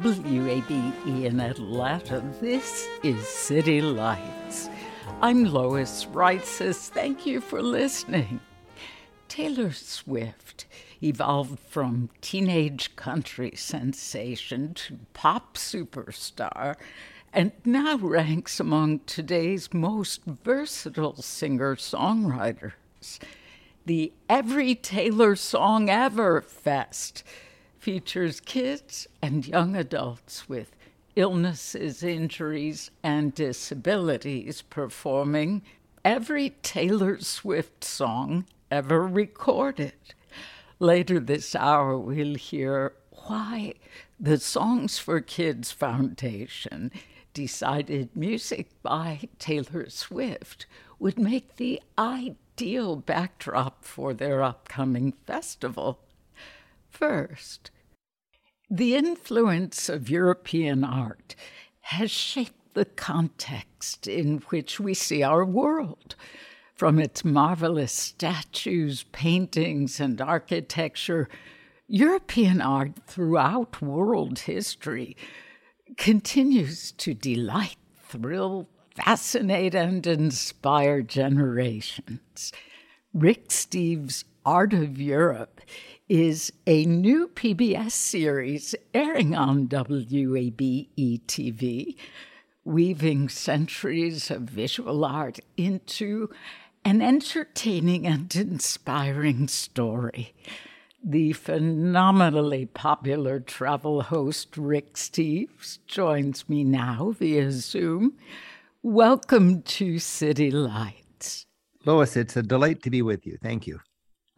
[0.00, 2.22] WABE in Atlanta.
[2.40, 4.70] This is City Lights.
[5.20, 6.88] I'm Lois Reitzes.
[6.88, 8.40] Thank you for listening.
[9.28, 10.64] Taylor Swift
[11.02, 16.76] evolved from teenage country sensation to pop superstar
[17.30, 22.72] and now ranks among today's most versatile singer songwriters.
[23.84, 27.22] The Every Taylor Song Ever Fest
[27.80, 30.76] features kids and young adults with
[31.16, 35.62] illnesses, injuries, and disabilities performing
[36.04, 39.94] every Taylor Swift song ever recorded.
[40.78, 42.92] Later this hour, we'll hear
[43.26, 43.74] why
[44.18, 46.92] the Songs for Kids Foundation
[47.32, 50.66] decided music by Taylor Swift
[50.98, 56.00] would make the ideal backdrop for their upcoming festival.
[56.90, 57.70] First,
[58.68, 61.34] the influence of European art
[61.80, 66.14] has shaped the context in which we see our world.
[66.74, 71.28] From its marvelous statues, paintings, and architecture,
[71.88, 75.16] European art throughout world history
[75.96, 77.76] continues to delight,
[78.08, 82.52] thrill, fascinate, and inspire generations.
[83.12, 85.59] Rick Steves' Art of Europe
[86.10, 90.88] is a new PBS series airing on WABE
[91.28, 91.94] TV,
[92.64, 96.28] weaving centuries of visual art into
[96.84, 100.34] an entertaining and inspiring story.
[101.00, 108.16] The phenomenally popular travel host Rick Steves joins me now via Zoom.
[108.82, 111.46] Welcome to City Lights.
[111.86, 113.38] Lois, it's a delight to be with you.
[113.40, 113.78] Thank you.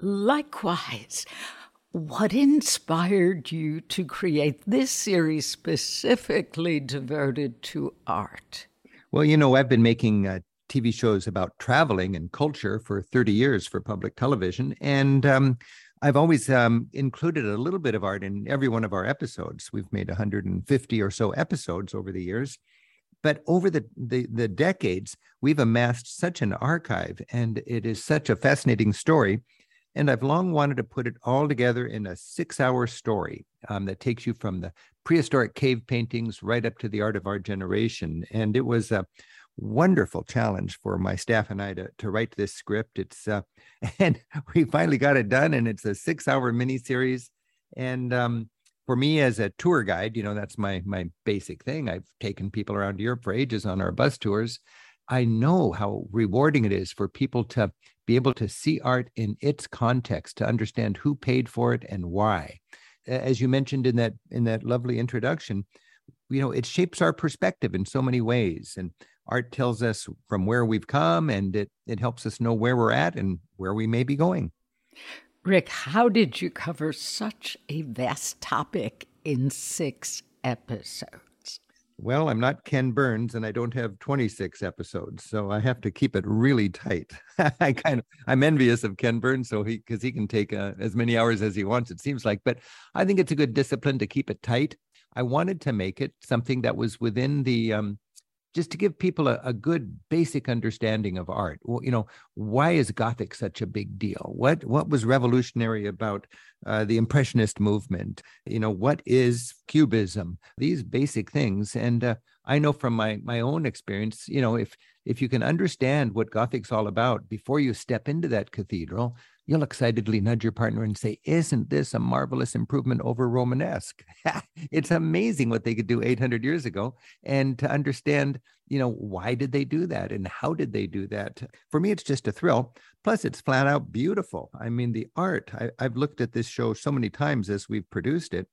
[0.02, 1.24] Likewise.
[1.92, 8.66] What inspired you to create this series specifically devoted to art?
[9.10, 13.32] Well, you know, I've been making uh, TV shows about traveling and culture for 30
[13.32, 14.74] years for public television.
[14.80, 15.58] And um,
[16.00, 19.70] I've always um, included a little bit of art in every one of our episodes.
[19.70, 22.58] We've made 150 or so episodes over the years.
[23.22, 28.30] But over the, the, the decades, we've amassed such an archive, and it is such
[28.30, 29.42] a fascinating story
[29.94, 33.84] and I've long wanted to put it all together in a six hour story um,
[33.86, 34.72] that takes you from the
[35.04, 38.24] prehistoric cave paintings right up to the art of our generation.
[38.30, 39.06] And it was a
[39.56, 42.98] wonderful challenge for my staff and I to, to write this script.
[42.98, 43.42] It's, uh,
[43.98, 44.20] and
[44.54, 47.28] we finally got it done, and it's a six hour miniseries.
[47.76, 48.48] And um,
[48.86, 51.88] for me as a tour guide, you know, that's my my basic thing.
[51.88, 54.58] I've taken people around Europe for ages on our bus tours.
[55.08, 57.72] I know how rewarding it is for people to
[58.06, 62.06] be able to see art in its context, to understand who paid for it and
[62.06, 62.60] why.
[63.06, 65.66] As you mentioned in that in that lovely introduction,
[66.30, 68.74] you know, it shapes our perspective in so many ways.
[68.76, 68.92] And
[69.26, 72.92] art tells us from where we've come and it it helps us know where we're
[72.92, 74.52] at and where we may be going.
[75.44, 81.31] Rick, how did you cover such a vast topic in six episodes?
[82.04, 85.90] Well, I'm not Ken Burns and I don't have 26 episodes, so I have to
[85.92, 87.12] keep it really tight.
[87.60, 90.72] I kind of I'm envious of Ken Burns so he cuz he can take uh,
[90.80, 92.58] as many hours as he wants it seems like, but
[92.96, 94.76] I think it's a good discipline to keep it tight.
[95.14, 97.98] I wanted to make it something that was within the um,
[98.54, 101.60] just to give people a, a, good basic understanding of art.
[101.62, 104.32] Well, you know, why is Gothic such a big deal?
[104.34, 106.26] What what was revolutionary about
[106.66, 108.22] uh, the Impressionist movement.
[108.46, 110.38] You know, what is Cubism?
[110.58, 111.74] These basic things.
[111.74, 112.14] And uh,
[112.44, 116.30] I know from my my own experience, you know, if if you can understand what
[116.30, 119.16] Gothic's all about before you step into that cathedral,
[119.46, 124.04] you'll excitedly nudge your partner and say, Isn't this a marvelous improvement over Romanesque?
[124.70, 126.94] it's amazing what they could do 800 years ago.
[127.24, 131.06] And to understand, you know, why did they do that and how did they do
[131.08, 131.42] that?
[131.70, 132.74] For me, it's just a thrill.
[133.04, 134.50] Plus, it's flat out beautiful.
[134.58, 137.88] I mean, the art, I, I've looked at this show so many times as we've
[137.90, 138.46] produced it.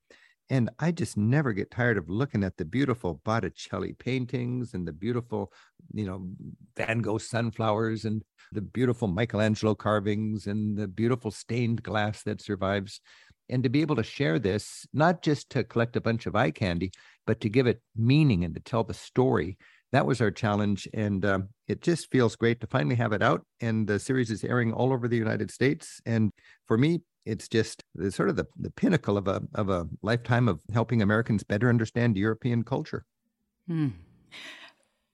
[0.49, 4.93] And I just never get tired of looking at the beautiful Botticelli paintings and the
[4.93, 5.53] beautiful,
[5.93, 6.27] you know,
[6.75, 12.99] Van Gogh sunflowers and the beautiful Michelangelo carvings and the beautiful stained glass that survives.
[13.47, 16.51] And to be able to share this, not just to collect a bunch of eye
[16.51, 16.91] candy,
[17.27, 19.57] but to give it meaning and to tell the story.
[19.91, 20.87] That was our challenge.
[20.93, 23.43] And um, it just feels great to finally have it out.
[23.61, 25.99] And the series is airing all over the United States.
[26.05, 26.31] And
[26.67, 30.47] for me, it's just it's sort of the, the pinnacle of a of a lifetime
[30.47, 33.05] of helping Americans better understand European culture.
[33.67, 33.89] Hmm.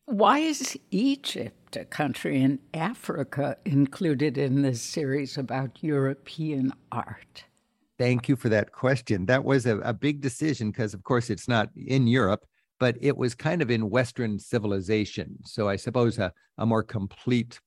[0.08, 7.46] Why is Egypt, a country in Africa, included in this series about European art?
[7.98, 9.26] Thank you for that question.
[9.26, 12.46] That was a, a big decision because, of course, it's not in Europe,
[12.80, 15.38] but it was kind of in Western civilization.
[15.44, 17.60] So I suppose a, a more complete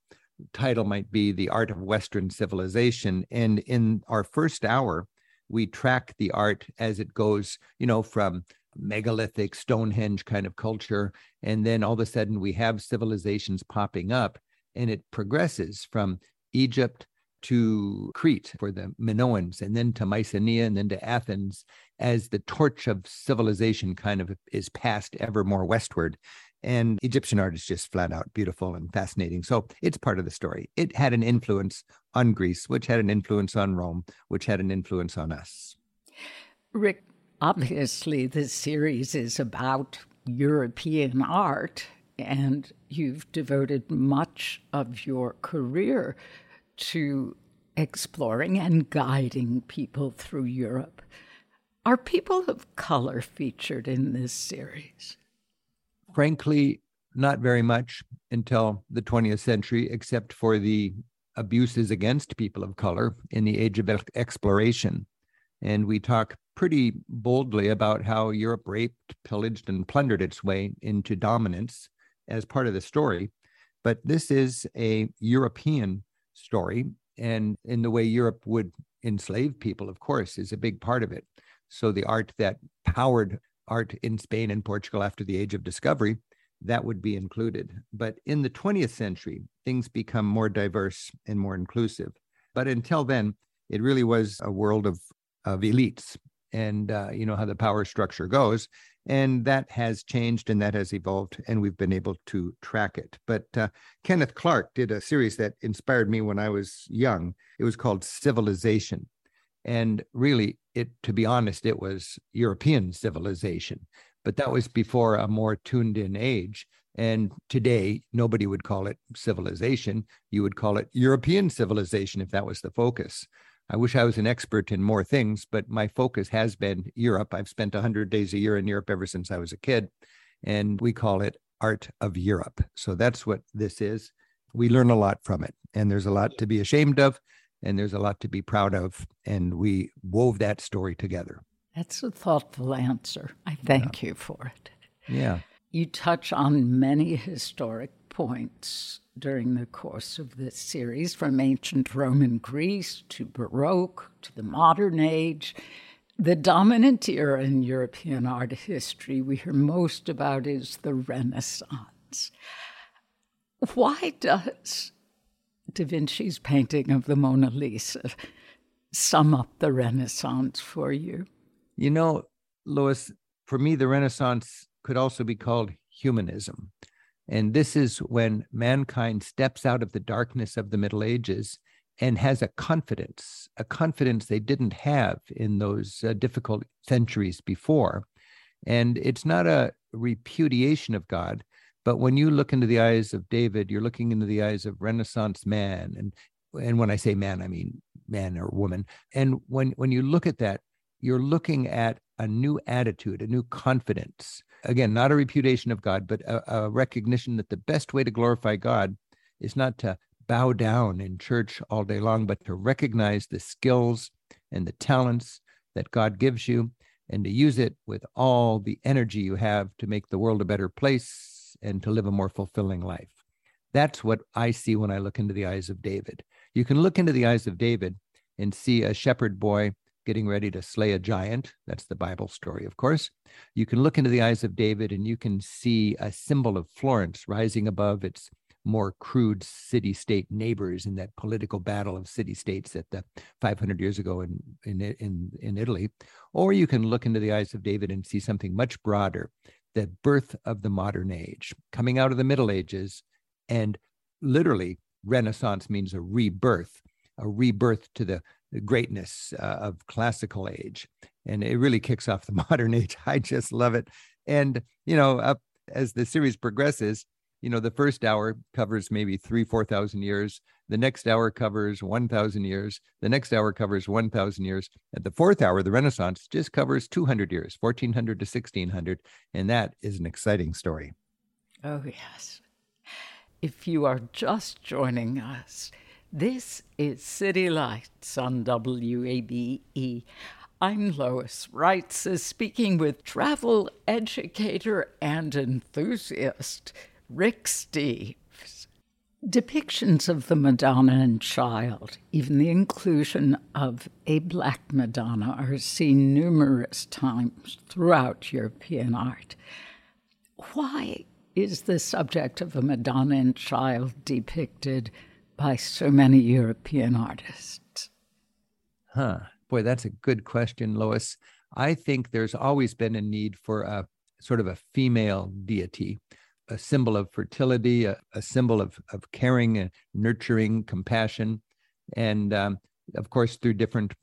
[0.52, 3.24] title might be The Art of Western Civilization.
[3.30, 5.06] And in our first hour,
[5.48, 8.44] we track the art as it goes, you know, from
[8.76, 11.12] megalithic Stonehenge kind of culture.
[11.42, 14.38] And then all of a sudden we have civilizations popping up
[14.74, 16.20] and it progresses from
[16.52, 17.06] Egypt
[17.40, 21.64] to Crete for the Minoans and then to Mycenae and then to Athens
[21.98, 26.16] as the torch of civilization kind of is passed ever more westward.
[26.62, 29.42] And Egyptian art is just flat out beautiful and fascinating.
[29.42, 30.70] So it's part of the story.
[30.76, 31.84] It had an influence
[32.14, 35.76] on Greece, which had an influence on Rome, which had an influence on us.
[36.72, 37.04] Rick,
[37.40, 41.86] obviously, this series is about European art,
[42.18, 46.16] and you've devoted much of your career
[46.76, 47.36] to
[47.76, 51.02] exploring and guiding people through Europe.
[51.86, 55.16] Are people of color featured in this series?
[56.18, 56.80] Frankly,
[57.14, 60.92] not very much until the 20th century, except for the
[61.36, 65.06] abuses against people of color in the age of exploration.
[65.62, 71.14] And we talk pretty boldly about how Europe raped, pillaged, and plundered its way into
[71.14, 71.88] dominance
[72.26, 73.30] as part of the story.
[73.84, 76.02] But this is a European
[76.34, 76.86] story.
[77.16, 78.72] And in the way Europe would
[79.04, 81.24] enslave people, of course, is a big part of it.
[81.68, 83.38] So the art that powered
[83.68, 86.16] art in Spain and Portugal after the Age of Discovery,
[86.62, 87.72] that would be included.
[87.92, 92.12] But in the 20th century, things become more diverse and more inclusive.
[92.54, 93.34] But until then,
[93.70, 94.98] it really was a world of,
[95.44, 96.16] of elites.
[96.52, 98.68] And uh, you know how the power structure goes.
[99.06, 103.18] And that has changed and that has evolved, and we've been able to track it.
[103.26, 103.68] But uh,
[104.04, 107.34] Kenneth Clark did a series that inspired me when I was young.
[107.58, 109.06] It was called Civilization.
[109.64, 113.86] And really, it to be honest, it was European civilization,
[114.24, 116.66] but that was before a more tuned in age.
[116.96, 120.06] And today, nobody would call it civilization.
[120.30, 123.26] You would call it European civilization if that was the focus.
[123.70, 127.34] I wish I was an expert in more things, but my focus has been Europe.
[127.34, 129.88] I've spent 100 days a year in Europe ever since I was a kid,
[130.42, 132.64] and we call it Art of Europe.
[132.74, 134.10] So that's what this is.
[134.54, 137.20] We learn a lot from it, and there's a lot to be ashamed of,
[137.62, 139.06] and there's a lot to be proud of.
[139.26, 141.42] And we wove that story together.
[141.74, 143.32] That's a thoughtful answer.
[143.46, 144.08] I thank yeah.
[144.08, 144.70] you for it.
[145.06, 145.40] Yeah.
[145.70, 152.38] You touch on many historic points during the course of this series, from ancient Roman
[152.38, 155.54] Greece to Baroque to the modern age.
[156.18, 162.32] The dominant era in European art history we hear most about is the Renaissance.
[163.74, 164.92] Why does
[165.72, 168.02] Da Vinci's painting of the Mona Lisa
[168.92, 171.26] sum up the Renaissance for you?
[171.76, 172.24] You know,
[172.64, 173.12] Lois,
[173.46, 176.70] for me, the Renaissance could also be called humanism.
[177.28, 181.58] And this is when mankind steps out of the darkness of the Middle Ages
[182.00, 188.04] and has a confidence, a confidence they didn't have in those uh, difficult centuries before.
[188.66, 191.44] And it's not a repudiation of God,
[191.84, 194.80] but when you look into the eyes of David, you're looking into the eyes of
[194.80, 195.94] Renaissance man.
[195.96, 196.14] And
[196.60, 198.86] and when I say man, I mean man or woman.
[199.14, 200.60] And when when you look at that,
[201.00, 204.42] you're looking at a new attitude, a new confidence.
[204.64, 208.10] Again, not a repudiation of God, but a, a recognition that the best way to
[208.10, 208.96] glorify God
[209.40, 214.10] is not to bow down in church all day long, but to recognize the skills
[214.50, 215.40] and the talents
[215.74, 216.72] that God gives you
[217.08, 220.44] and to use it with all the energy you have to make the world a
[220.44, 223.24] better place and to live a more fulfilling life.
[223.72, 226.22] That's what I see when I look into the eyes of David.
[226.54, 227.96] You can look into the eyes of David
[228.38, 229.72] and see a shepherd boy
[230.06, 231.52] getting ready to slay a giant.
[231.66, 233.10] That's the Bible story, of course.
[233.54, 236.70] You can look into the eyes of David and you can see a symbol of
[236.70, 238.30] Florence rising above its
[238.64, 243.04] more crude city state neighbors in that political battle of city states at the
[243.40, 245.90] 500 years ago in, in, in, in Italy.
[246.32, 249.30] Or you can look into the eyes of David and see something much broader
[249.78, 253.02] the birth of the modern age, coming out of the Middle Ages.
[253.48, 253.78] And
[254.20, 256.82] literally, Renaissance means a rebirth,
[257.18, 258.22] a rebirth to the
[258.64, 260.88] greatness uh, of classical age
[261.26, 263.88] and it really kicks off the modern age i just love it
[264.26, 267.04] and you know up as the series progresses
[267.40, 271.82] you know the first hour covers maybe three four thousand years the next hour covers
[271.82, 276.52] 1000 years the next hour covers 1000 years at the fourth hour the renaissance just
[276.52, 278.98] covers 200 years 1400 to 1600
[279.34, 280.92] and that is an exciting story
[281.64, 282.40] oh yes
[283.40, 285.70] if you are just joining us
[286.10, 290.04] this is City Lights on WABE.
[290.58, 296.72] I'm Lois Reitzes, speaking with travel educator and enthusiast
[297.08, 298.66] Rick Steves.
[299.26, 306.12] Depictions of the Madonna and Child, even the inclusion of a Black Madonna, are seen
[306.12, 309.34] numerous times throughout European art.
[310.52, 314.90] Why is the subject of a Madonna and Child depicted
[315.36, 317.90] by so many European artists?
[318.94, 319.20] Huh.
[319.48, 321.16] Boy, that's a good question, Lois.
[321.56, 323.88] I think there's always been a need for a
[324.20, 326.00] sort of a female deity,
[326.48, 331.42] a symbol of fertility, a, a symbol of, of caring and nurturing, compassion.
[331.96, 332.58] And um,
[332.96, 333.94] of course, through different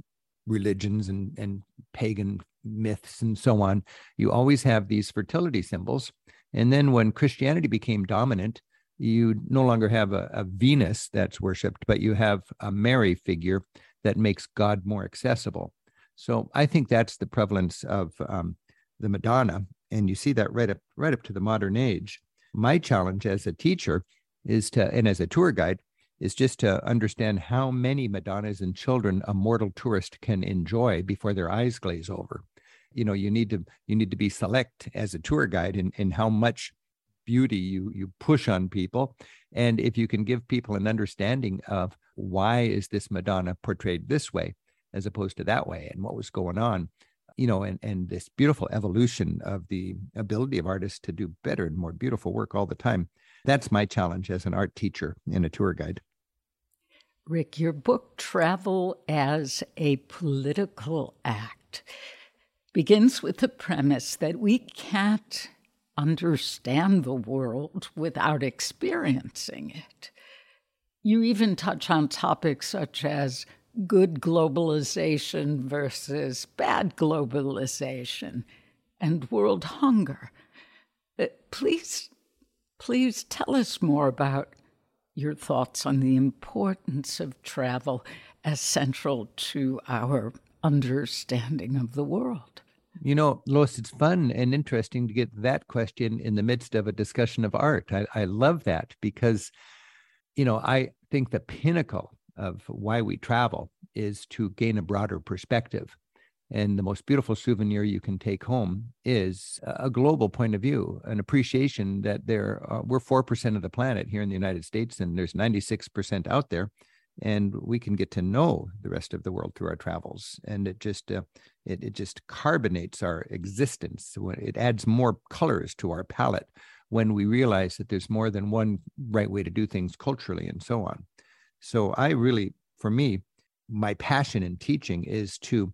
[0.47, 1.61] religions and, and
[1.93, 3.83] pagan myths and so on,
[4.17, 6.11] you always have these fertility symbols.
[6.53, 8.61] And then when Christianity became dominant,
[8.97, 13.61] you no longer have a, a, Venus that's worshipped, but you have a Mary figure
[14.03, 15.73] that makes God more accessible.
[16.15, 18.55] So I think that's the prevalence of um,
[18.99, 22.21] the Madonna, and you see that right up right up to the modern age.
[22.57, 24.05] My challenge as a teacher
[24.45, 25.81] is to, and as a tour guide,
[26.21, 31.33] is just to understand how many Madonnas and children a mortal tourist can enjoy before
[31.33, 32.45] their eyes glaze over.
[32.93, 35.91] You know, you need to you need to be select as a tour guide in,
[35.97, 36.71] in how much
[37.25, 39.15] beauty you you push on people
[39.51, 44.31] and if you can give people an understanding of why is this madonna portrayed this
[44.31, 44.53] way
[44.93, 46.87] as opposed to that way and what was going on
[47.37, 51.65] you know and and this beautiful evolution of the ability of artists to do better
[51.65, 53.09] and more beautiful work all the time
[53.43, 56.01] that's my challenge as an art teacher and a tour guide
[57.27, 61.83] rick your book travel as a political act
[62.73, 65.49] begins with the premise that we can't
[65.97, 70.11] understand the world without experiencing it.
[71.03, 73.45] You even touch on topics such as
[73.87, 78.43] good globalization versus bad globalization
[78.99, 80.31] and world hunger.
[81.51, 82.09] Please,
[82.79, 84.49] please tell us more about
[85.13, 88.05] your thoughts on the importance of travel
[88.43, 92.61] as central to our understanding of the world.
[93.01, 96.87] You know, Lois, it's fun and interesting to get that question in the midst of
[96.87, 97.91] a discussion of art.
[97.91, 99.51] I, I love that because,
[100.35, 105.19] you know, I think the pinnacle of why we travel is to gain a broader
[105.19, 105.95] perspective.
[106.51, 111.01] And the most beautiful souvenir you can take home is a global point of view,
[111.05, 114.99] an appreciation that there are, we're 4% of the planet here in the United States,
[114.99, 116.69] and there's 96% out there
[117.21, 120.39] and we can get to know the rest of the world through our travels.
[120.45, 121.21] And it just uh,
[121.65, 124.17] it, it just carbonates our existence.
[124.37, 126.47] It adds more colors to our palette
[126.89, 130.61] when we realize that there's more than one right way to do things culturally and
[130.61, 131.05] so on
[131.65, 133.21] so i really for me
[133.67, 135.73] my passion in teaching is to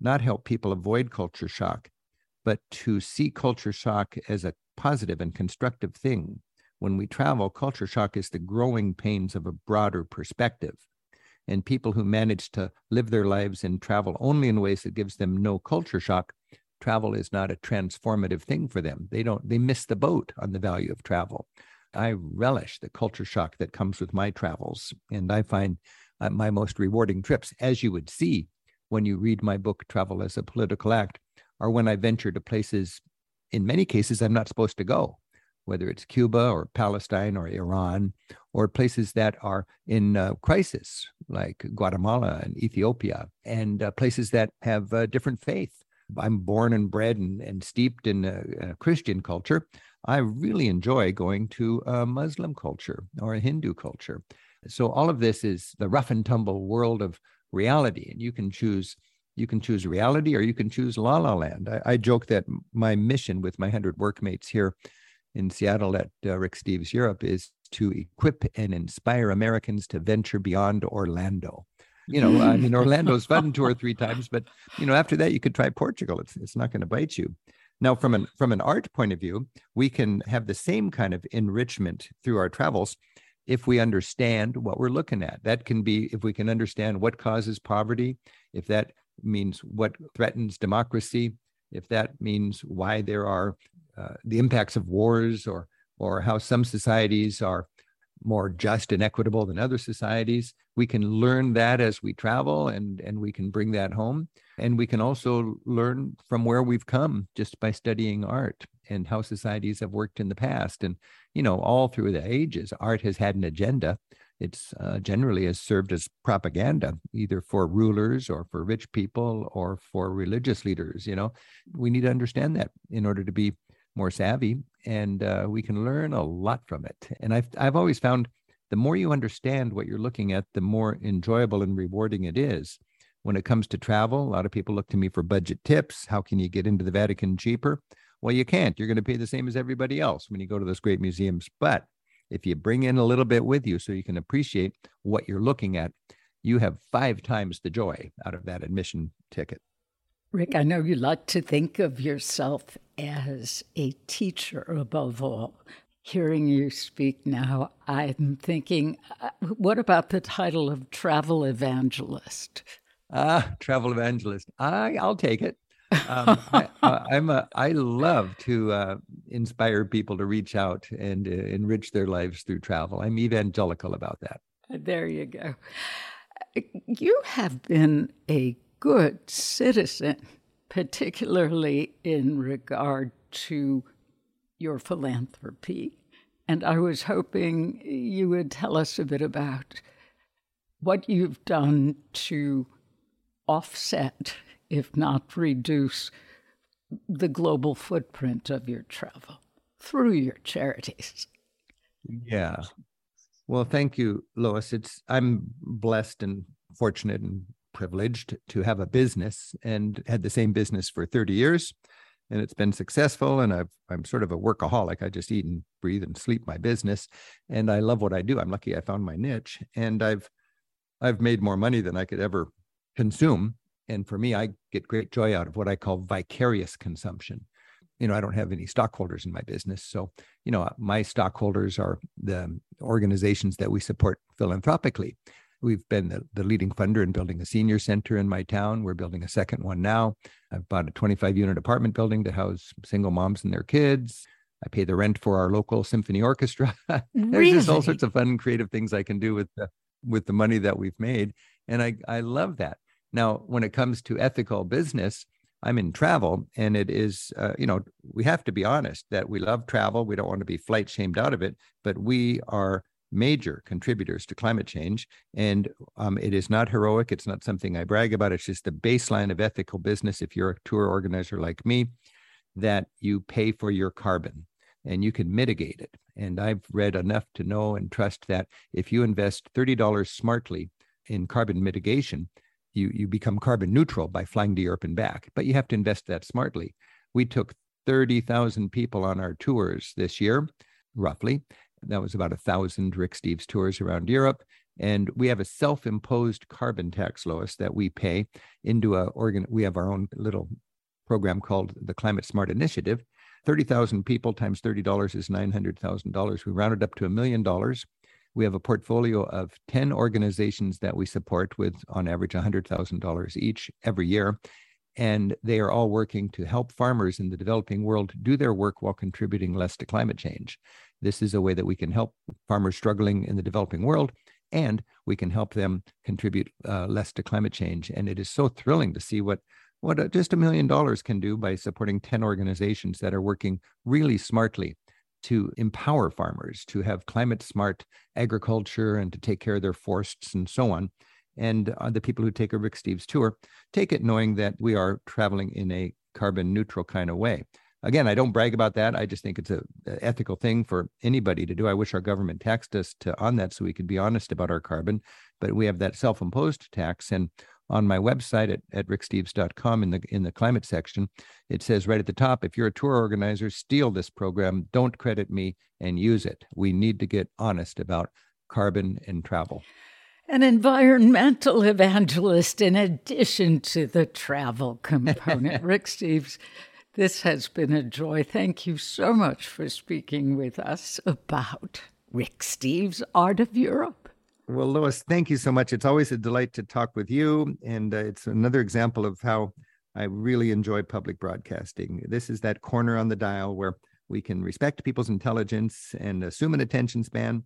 [0.00, 1.90] not help people avoid culture shock
[2.44, 6.40] but to see culture shock as a positive and constructive thing
[6.82, 10.74] when we travel, culture shock is the growing pains of a broader perspective.
[11.46, 15.14] And people who manage to live their lives and travel only in ways that gives
[15.14, 16.32] them no culture shock,
[16.80, 19.06] travel is not a transformative thing for them.
[19.12, 21.46] They don't, they miss the boat on the value of travel.
[21.94, 24.92] I relish the culture shock that comes with my travels.
[25.10, 25.78] And I find
[26.20, 28.48] uh, my most rewarding trips, as you would see
[28.88, 31.18] when you read my book, Travel as a Political Act,
[31.60, 33.00] are when I venture to places,
[33.50, 35.18] in many cases, I'm not supposed to go
[35.64, 38.12] whether it's Cuba or Palestine or Iran
[38.52, 44.50] or places that are in uh, crisis, like Guatemala and Ethiopia, and uh, places that
[44.62, 45.72] have uh, different faith.
[46.18, 49.66] I'm born and bred and, and steeped in a, Christian culture.
[50.04, 54.22] I really enjoy going to a Muslim culture or a Hindu culture.
[54.68, 57.20] So all of this is the rough and tumble world of
[57.52, 58.96] reality, and you can choose
[59.34, 61.68] you can choose reality or you can choose la la land.
[61.68, 64.74] I, I joke that my mission with my hundred workmates here
[65.34, 70.38] in Seattle at uh, Rick Steves Europe is to equip and inspire Americans to venture
[70.38, 71.64] beyond Orlando.
[72.08, 74.44] You know, I mean, Orlando's fun two or three times, but
[74.78, 76.20] you know, after that, you could try Portugal.
[76.20, 77.34] It's it's not going to bite you.
[77.80, 81.14] Now, from an from an art point of view, we can have the same kind
[81.14, 82.96] of enrichment through our travels
[83.46, 85.40] if we understand what we're looking at.
[85.42, 88.18] That can be if we can understand what causes poverty,
[88.52, 88.92] if that
[89.22, 91.32] means what threatens democracy,
[91.70, 93.56] if that means why there are
[93.96, 95.66] uh, the impacts of wars or
[95.98, 97.66] or how some societies are
[98.24, 100.54] more just and equitable than other societies.
[100.76, 104.28] We can learn that as we travel and, and we can bring that home.
[104.58, 109.22] And we can also learn from where we've come just by studying art and how
[109.22, 110.84] societies have worked in the past.
[110.84, 110.96] And,
[111.34, 113.98] you know, all through the ages, art has had an agenda.
[114.40, 119.78] It's uh, generally has served as propaganda, either for rulers or for rich people or
[119.92, 121.06] for religious leaders.
[121.06, 121.32] You know,
[121.72, 123.52] we need to understand that in order to be
[123.94, 127.16] more savvy and uh, we can learn a lot from it.
[127.20, 128.28] And I've I've always found
[128.70, 132.78] the more you understand what you're looking at, the more enjoyable and rewarding it is.
[133.22, 136.06] When it comes to travel, a lot of people look to me for budget tips.
[136.06, 137.82] How can you get into the Vatican cheaper?
[138.20, 138.78] Well, you can't.
[138.78, 141.00] You're going to pay the same as everybody else when you go to those great
[141.00, 141.48] museums.
[141.60, 141.84] But
[142.30, 145.42] if you bring in a little bit with you so you can appreciate what you're
[145.42, 145.92] looking at,
[146.42, 149.60] you have five times the joy out of that admission ticket.
[150.32, 155.52] Rick, I know you like to think of yourself as a teacher above all.
[156.00, 162.62] Hearing you speak now, I'm thinking, uh, what about the title of travel evangelist?
[163.12, 164.48] Ah, travel evangelist.
[164.58, 165.58] I I'll take it.
[166.08, 166.68] Um, I,
[167.10, 168.96] am a I love to uh,
[169.28, 173.02] inspire people to reach out and uh, enrich their lives through travel.
[173.02, 174.40] I'm evangelical about that.
[174.70, 175.54] There you go.
[176.86, 180.16] You have been a good citizen,
[180.68, 183.84] particularly in regard to
[184.58, 185.96] your philanthropy.
[186.48, 189.80] And I was hoping you would tell us a bit about
[190.80, 192.66] what you've done to
[193.46, 194.34] offset,
[194.68, 196.10] if not reduce,
[197.08, 199.38] the global footprint of your travel
[199.78, 201.28] through your charities.
[202.04, 202.56] Yeah.
[203.46, 204.72] Well, thank you, Lois.
[204.72, 207.44] It's I'm blessed and fortunate and
[207.82, 211.74] privileged to have a business and had the same business for 30 years
[212.30, 215.02] and it's been successful and I've, i'm sort of a workaholic.
[215.02, 217.08] I just eat and breathe and sleep my business
[217.50, 218.38] and i love what i do.
[218.38, 220.30] I'm lucky i found my niche and i've
[221.00, 222.52] i've made more money than i could ever
[222.94, 223.56] consume
[223.88, 227.46] and for me i get great joy out of what i call vicarious consumption.
[227.98, 230.12] You know i don't have any stockholders in my business so
[230.44, 235.16] you know my stockholders are the organizations that we support philanthropically
[235.62, 238.82] We've been the, the leading funder in building a senior center in my town.
[238.82, 240.16] We're building a second one now.
[240.52, 244.26] I've bought a 25 unit apartment building to house single moms and their kids.
[244.64, 246.74] I pay the rent for our local symphony orchestra.
[246.88, 247.52] There's really?
[247.52, 249.68] just all sorts of fun, creative things I can do with the
[250.04, 251.32] with the money that we've made,
[251.68, 252.78] and I I love that.
[253.12, 255.26] Now, when it comes to ethical business,
[255.62, 257.80] I'm in travel, and it is uh, you know
[258.12, 260.04] we have to be honest that we love travel.
[260.04, 264.26] We don't want to be flight shamed out of it, but we are major contributors
[264.26, 265.06] to climate change.
[265.34, 267.12] And um, it is not heroic.
[267.12, 268.32] It's not something I brag about.
[268.32, 270.22] It's just the baseline of ethical business.
[270.22, 271.86] If you're a tour organizer like me,
[272.56, 274.46] that you pay for your carbon
[274.84, 275.94] and you can mitigate it.
[276.16, 280.70] And I've read enough to know and trust that if you invest $30 smartly
[281.06, 282.28] in carbon mitigation,
[282.74, 285.30] you, you become carbon neutral by flying to Europe and back.
[285.34, 286.74] But you have to invest that smartly.
[287.14, 287.54] We took
[287.86, 290.48] 30,000 people on our tours this year,
[290.94, 291.42] roughly,
[291.88, 294.42] that was about a thousand Rick Steves tours around Europe.
[294.78, 298.26] And we have a self-imposed carbon tax, Lois, that we pay
[298.64, 299.46] into a organ.
[299.48, 300.48] We have our own little
[301.06, 303.04] program called the Climate Smart Initiative.
[303.44, 306.46] 30,000 people times $30 is $900,000.
[306.46, 307.84] We rounded up to a million dollars.
[308.34, 313.70] We have a portfolio of 10 organizations that we support with, on average, $100,000 each
[313.84, 314.38] every year.
[314.96, 318.80] And they are all working to help farmers in the developing world do their work
[318.80, 320.58] while contributing less to climate change.
[321.02, 322.14] This is a way that we can help
[322.48, 324.12] farmers struggling in the developing world,
[324.52, 327.90] and we can help them contribute uh, less to climate change.
[327.90, 329.40] And it is so thrilling to see what
[329.80, 333.58] what a, just a million dollars can do by supporting 10 organizations that are working
[333.84, 334.76] really smartly
[335.24, 337.84] to empower farmers to have climate smart
[338.14, 340.90] agriculture and to take care of their forests and so on.
[341.36, 343.36] And uh, the people who take a Rick Steves tour
[343.72, 347.42] take it knowing that we are traveling in a carbon neutral kind of way.
[347.84, 348.94] Again, I don't brag about that.
[348.94, 351.66] I just think it's a, a ethical thing for anybody to do.
[351.66, 354.50] I wish our government taxed us to on that so we could be honest about
[354.50, 355.00] our carbon,
[355.40, 357.10] but we have that self-imposed tax.
[357.10, 357.30] And
[357.68, 361.08] on my website at, at ricksteves.com in the in the climate section,
[361.48, 364.98] it says right at the top, if you're a tour organizer, steal this program, don't
[364.98, 366.44] credit me and use it.
[366.54, 368.10] We need to get honest about
[368.48, 369.62] carbon and travel.
[370.28, 375.62] An environmental evangelist in addition to the travel component.
[375.64, 376.38] Rick Steves,
[376.94, 378.22] this has been a joy.
[378.22, 384.10] Thank you so much for speaking with us about Rick Steves' Art of Europe.
[384.48, 385.72] Well, Lois, thank you so much.
[385.72, 387.56] It's always a delight to talk with you.
[387.64, 389.52] And uh, it's another example of how
[389.94, 392.02] I really enjoy public broadcasting.
[392.08, 393.76] This is that corner on the dial where
[394.08, 397.44] we can respect people's intelligence and assume an attention span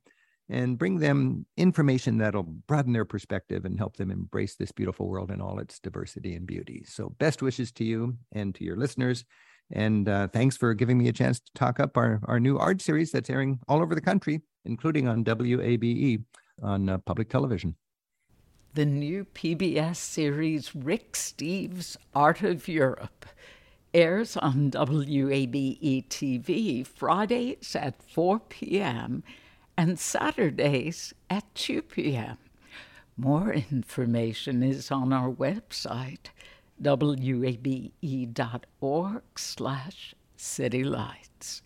[0.48, 5.30] and bring them information that'll broaden their perspective and help them embrace this beautiful world
[5.30, 6.84] in all its diversity and beauty.
[6.86, 9.24] So, best wishes to you and to your listeners.
[9.72, 12.80] And uh, thanks for giving me a chance to talk up our, our new art
[12.80, 16.22] series that's airing all over the country, including on WABE
[16.62, 17.74] on uh, public television.
[18.74, 23.26] The new PBS series Rick Steves' Art of Europe
[23.94, 29.24] airs on WABE TV Fridays at 4 p.m.
[29.76, 32.38] and Saturdays at 2 p.m.
[33.16, 36.28] More information is on our website,
[36.80, 37.92] wabe.org
[39.36, 41.62] slash citylights.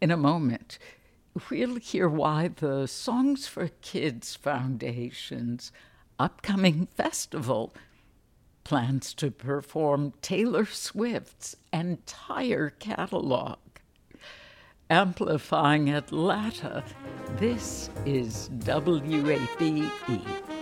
[0.00, 0.78] In a moment,
[1.50, 5.72] we'll hear why the Songs for Kids Foundation's
[6.18, 7.74] upcoming festival
[8.64, 13.58] plans to perform Taylor Swift's entire catalog.
[14.92, 16.84] Amplifying Atlanta,
[17.38, 20.61] this is WABE.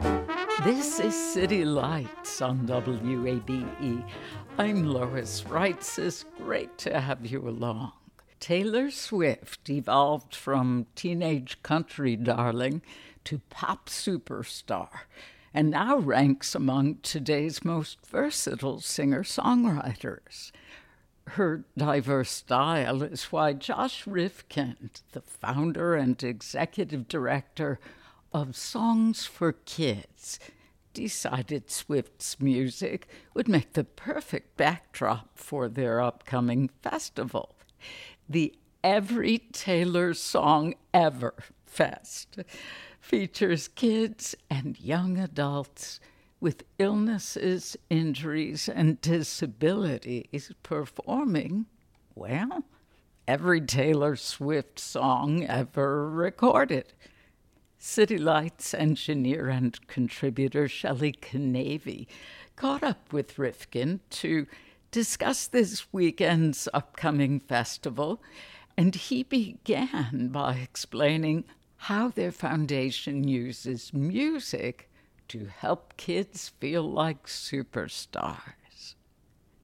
[0.63, 4.05] This is City Lights on WABE.
[4.59, 5.97] I'm Lois Reitzes.
[5.97, 7.93] It's great to have you along.
[8.39, 12.83] Taylor Swift evolved from teenage country darling
[13.23, 14.89] to pop superstar
[15.51, 20.51] and now ranks among today's most versatile singer songwriters.
[21.29, 27.79] Her diverse style is why Josh Rifkind, the founder and executive director
[28.33, 30.39] of Songs for Kids
[30.93, 37.55] decided Swift's music would make the perfect backdrop for their upcoming festival,
[38.29, 42.39] the Every Taylor Song Ever Fest.
[42.99, 45.99] Features kids and young adults
[46.39, 51.67] with illnesses, injuries, and disabilities performing,
[52.15, 52.63] well,
[53.27, 56.93] every Taylor Swift song ever recorded.
[57.83, 62.05] City Lights engineer and contributor Shelley Canavy
[62.55, 64.45] caught up with Rifkind to
[64.91, 68.21] discuss this weekend's upcoming festival,
[68.77, 71.43] and he began by explaining
[71.77, 74.87] how their foundation uses music
[75.29, 78.93] to help kids feel like superstars.